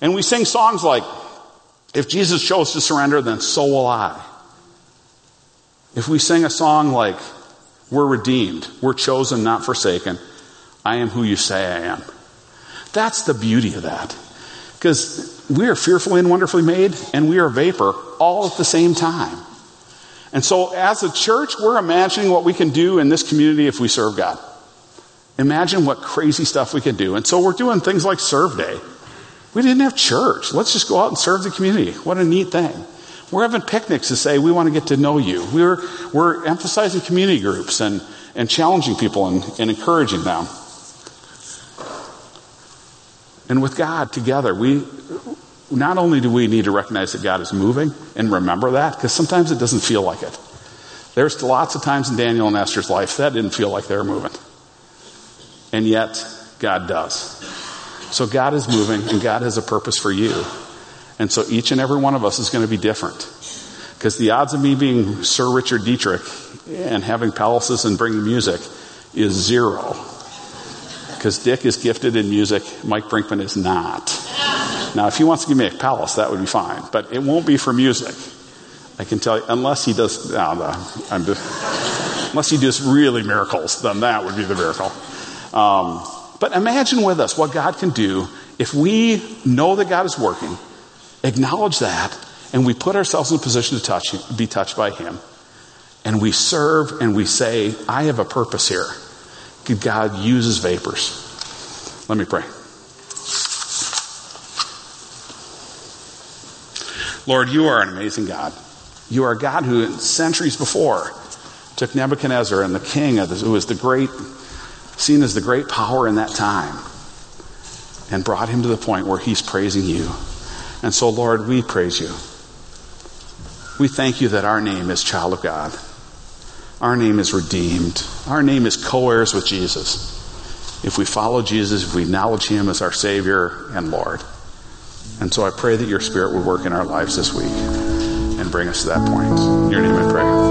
And 0.00 0.14
we 0.14 0.22
sing 0.22 0.44
songs 0.44 0.82
like, 0.82 1.04
if 1.94 2.08
Jesus 2.08 2.42
chose 2.42 2.72
to 2.72 2.80
surrender, 2.80 3.20
then 3.20 3.40
so 3.40 3.66
will 3.66 3.86
I. 3.86 4.20
If 5.94 6.08
we 6.08 6.18
sing 6.18 6.44
a 6.44 6.50
song 6.50 6.88
like, 6.88 7.18
we're 7.90 8.06
redeemed, 8.06 8.66
we're 8.80 8.94
chosen, 8.94 9.44
not 9.44 9.64
forsaken, 9.64 10.18
I 10.84 10.96
am 10.96 11.08
who 11.08 11.22
you 11.22 11.36
say 11.36 11.66
I 11.66 11.80
am. 11.80 12.02
That's 12.94 13.22
the 13.22 13.34
beauty 13.34 13.74
of 13.74 13.82
that. 13.82 14.16
Because 14.82 15.46
we 15.48 15.68
are 15.68 15.76
fearfully 15.76 16.18
and 16.18 16.28
wonderfully 16.28 16.64
made, 16.64 16.96
and 17.14 17.28
we 17.28 17.38
are 17.38 17.48
vapor 17.48 17.94
all 18.18 18.48
at 18.48 18.56
the 18.56 18.64
same 18.64 18.96
time. 18.96 19.38
And 20.32 20.44
so, 20.44 20.74
as 20.74 21.04
a 21.04 21.12
church, 21.12 21.54
we're 21.60 21.78
imagining 21.78 22.32
what 22.32 22.42
we 22.42 22.52
can 22.52 22.70
do 22.70 22.98
in 22.98 23.08
this 23.08 23.22
community 23.28 23.68
if 23.68 23.78
we 23.78 23.86
serve 23.86 24.16
God. 24.16 24.40
Imagine 25.38 25.86
what 25.86 25.98
crazy 25.98 26.44
stuff 26.44 26.74
we 26.74 26.80
can 26.80 26.96
do. 26.96 27.14
And 27.14 27.24
so, 27.24 27.40
we're 27.40 27.52
doing 27.52 27.78
things 27.78 28.04
like 28.04 28.18
Serve 28.18 28.56
Day. 28.56 28.76
We 29.54 29.62
didn't 29.62 29.82
have 29.82 29.94
church. 29.94 30.52
Let's 30.52 30.72
just 30.72 30.88
go 30.88 30.98
out 30.98 31.10
and 31.10 31.18
serve 31.18 31.44
the 31.44 31.50
community. 31.50 31.92
What 31.92 32.18
a 32.18 32.24
neat 32.24 32.48
thing. 32.48 32.74
We're 33.30 33.42
having 33.42 33.60
picnics 33.60 34.08
to 34.08 34.16
say 34.16 34.38
we 34.38 34.50
want 34.50 34.66
to 34.66 34.72
get 34.72 34.88
to 34.88 34.96
know 34.96 35.18
you. 35.18 35.46
We're, 35.54 35.78
we're 36.12 36.44
emphasizing 36.44 37.02
community 37.02 37.38
groups 37.38 37.80
and, 37.80 38.02
and 38.34 38.50
challenging 38.50 38.96
people 38.96 39.28
and, 39.28 39.44
and 39.60 39.70
encouraging 39.70 40.24
them. 40.24 40.48
And 43.52 43.60
with 43.60 43.76
God 43.76 44.10
together, 44.14 44.54
we 44.54 44.82
not 45.70 45.98
only 45.98 46.22
do 46.22 46.32
we 46.32 46.46
need 46.46 46.64
to 46.64 46.70
recognize 46.70 47.12
that 47.12 47.22
God 47.22 47.42
is 47.42 47.52
moving 47.52 47.92
and 48.16 48.32
remember 48.32 48.70
that, 48.70 48.96
because 48.96 49.12
sometimes 49.12 49.50
it 49.50 49.58
doesn't 49.58 49.80
feel 49.80 50.00
like 50.00 50.22
it. 50.22 50.38
There's 51.14 51.42
lots 51.42 51.74
of 51.74 51.82
times 51.82 52.08
in 52.08 52.16
Daniel 52.16 52.48
and 52.48 52.56
Esther's 52.56 52.88
life 52.88 53.18
that 53.18 53.34
didn't 53.34 53.50
feel 53.50 53.68
like 53.68 53.88
they 53.88 53.96
were 53.98 54.04
moving. 54.04 54.30
And 55.70 55.86
yet, 55.86 56.24
God 56.60 56.88
does. 56.88 57.14
So 58.10 58.26
God 58.26 58.54
is 58.54 58.68
moving 58.68 59.06
and 59.10 59.20
God 59.20 59.42
has 59.42 59.58
a 59.58 59.62
purpose 59.62 59.98
for 59.98 60.10
you. 60.10 60.32
And 61.18 61.30
so 61.30 61.44
each 61.50 61.72
and 61.72 61.80
every 61.80 62.00
one 62.00 62.14
of 62.14 62.24
us 62.24 62.38
is 62.38 62.48
going 62.48 62.64
to 62.64 62.70
be 62.70 62.78
different. 62.78 63.18
Because 63.98 64.16
the 64.16 64.30
odds 64.30 64.54
of 64.54 64.62
me 64.62 64.74
being 64.74 65.24
Sir 65.24 65.54
Richard 65.54 65.84
Dietrich 65.84 66.22
and 66.70 67.04
having 67.04 67.32
palaces 67.32 67.84
and 67.84 67.98
bringing 67.98 68.24
music 68.24 68.62
is 69.14 69.34
zero. 69.34 69.94
Because 71.22 71.38
Dick 71.38 71.64
is 71.64 71.76
gifted 71.76 72.16
in 72.16 72.28
music, 72.30 72.64
Mike 72.82 73.04
Brinkman 73.04 73.40
is 73.40 73.56
not. 73.56 74.06
Now, 74.96 75.06
if 75.06 75.18
he 75.18 75.22
wants 75.22 75.44
to 75.44 75.50
give 75.50 75.56
me 75.56 75.68
a 75.68 75.70
palace, 75.70 76.16
that 76.16 76.28
would 76.28 76.40
be 76.40 76.46
fine, 76.46 76.82
but 76.90 77.12
it 77.12 77.22
won't 77.22 77.46
be 77.46 77.56
for 77.56 77.72
music. 77.72 78.12
I 78.98 79.04
can 79.04 79.20
tell 79.20 79.38
you, 79.38 79.44
unless 79.48 79.84
he 79.84 79.92
does, 79.92 80.32
no, 80.32 80.54
no, 80.54 81.24
just, 81.24 82.32
unless 82.32 82.50
he 82.50 82.58
does 82.58 82.82
really 82.82 83.22
miracles, 83.22 83.82
then 83.82 84.00
that 84.00 84.24
would 84.24 84.34
be 84.34 84.42
the 84.42 84.56
miracle. 84.56 84.90
Um, 85.56 86.04
but 86.40 86.56
imagine 86.56 87.02
with 87.04 87.20
us 87.20 87.38
what 87.38 87.52
God 87.52 87.78
can 87.78 87.90
do 87.90 88.26
if 88.58 88.74
we 88.74 89.22
know 89.44 89.76
that 89.76 89.88
God 89.88 90.06
is 90.06 90.18
working, 90.18 90.58
acknowledge 91.22 91.78
that, 91.78 92.18
and 92.52 92.66
we 92.66 92.74
put 92.74 92.96
ourselves 92.96 93.30
in 93.30 93.36
a 93.36 93.40
position 93.40 93.78
to 93.78 93.84
touch, 93.84 94.12
be 94.36 94.48
touched 94.48 94.76
by 94.76 94.90
Him, 94.90 95.20
and 96.04 96.20
we 96.20 96.32
serve 96.32 97.00
and 97.00 97.14
we 97.14 97.26
say, 97.26 97.76
I 97.88 98.02
have 98.02 98.18
a 98.18 98.24
purpose 98.24 98.68
here. 98.68 98.88
God 99.80 100.18
uses 100.18 100.58
vapors. 100.58 101.18
Let 102.08 102.18
me 102.18 102.24
pray. 102.24 102.42
Lord, 107.26 107.48
you 107.50 107.66
are 107.66 107.80
an 107.80 107.90
amazing 107.90 108.26
God. 108.26 108.52
You 109.08 109.24
are 109.24 109.32
a 109.32 109.38
God 109.38 109.64
who, 109.64 109.92
centuries 109.92 110.56
before, 110.56 111.12
took 111.76 111.94
Nebuchadnezzar 111.94 112.62
and 112.62 112.74
the 112.74 112.80
king, 112.80 113.16
who 113.16 113.52
was 113.52 113.66
the 113.66 113.74
great, 113.74 114.10
seen 114.96 115.22
as 115.22 115.34
the 115.34 115.40
great 115.40 115.68
power 115.68 116.08
in 116.08 116.16
that 116.16 116.30
time, 116.30 116.76
and 118.10 118.24
brought 118.24 118.48
him 118.48 118.62
to 118.62 118.68
the 118.68 118.76
point 118.76 119.06
where 119.06 119.18
he's 119.18 119.40
praising 119.40 119.84
you. 119.84 120.08
And 120.82 120.92
so, 120.92 121.08
Lord, 121.10 121.46
we 121.46 121.62
praise 121.62 122.00
you. 122.00 122.10
We 123.78 123.88
thank 123.88 124.20
you 124.20 124.28
that 124.30 124.44
our 124.44 124.60
name 124.60 124.90
is 124.90 125.02
child 125.02 125.32
of 125.32 125.42
God. 125.42 125.72
Our 126.82 126.96
name 126.96 127.20
is 127.20 127.32
redeemed. 127.32 128.04
Our 128.26 128.42
name 128.42 128.66
is 128.66 128.76
co 128.76 129.08
heirs 129.08 129.32
with 129.32 129.46
Jesus. 129.46 130.18
If 130.84 130.98
we 130.98 131.04
follow 131.04 131.40
Jesus, 131.40 131.84
if 131.84 131.94
we 131.94 132.02
acknowledge 132.02 132.48
him 132.48 132.68
as 132.68 132.82
our 132.82 132.90
Savior 132.90 133.68
and 133.70 133.92
Lord. 133.92 134.20
And 135.20 135.32
so 135.32 135.44
I 135.44 135.50
pray 135.50 135.76
that 135.76 135.88
your 135.88 136.00
Spirit 136.00 136.34
would 136.34 136.44
work 136.44 136.66
in 136.66 136.72
our 136.72 136.84
lives 136.84 137.16
this 137.16 137.32
week 137.32 137.46
and 137.46 138.50
bring 138.50 138.66
us 138.66 138.82
to 138.82 138.88
that 138.88 139.08
point. 139.08 139.38
In 139.38 139.70
your 139.70 139.80
name 139.80 139.94
I 139.94 140.10
pray. 140.10 140.41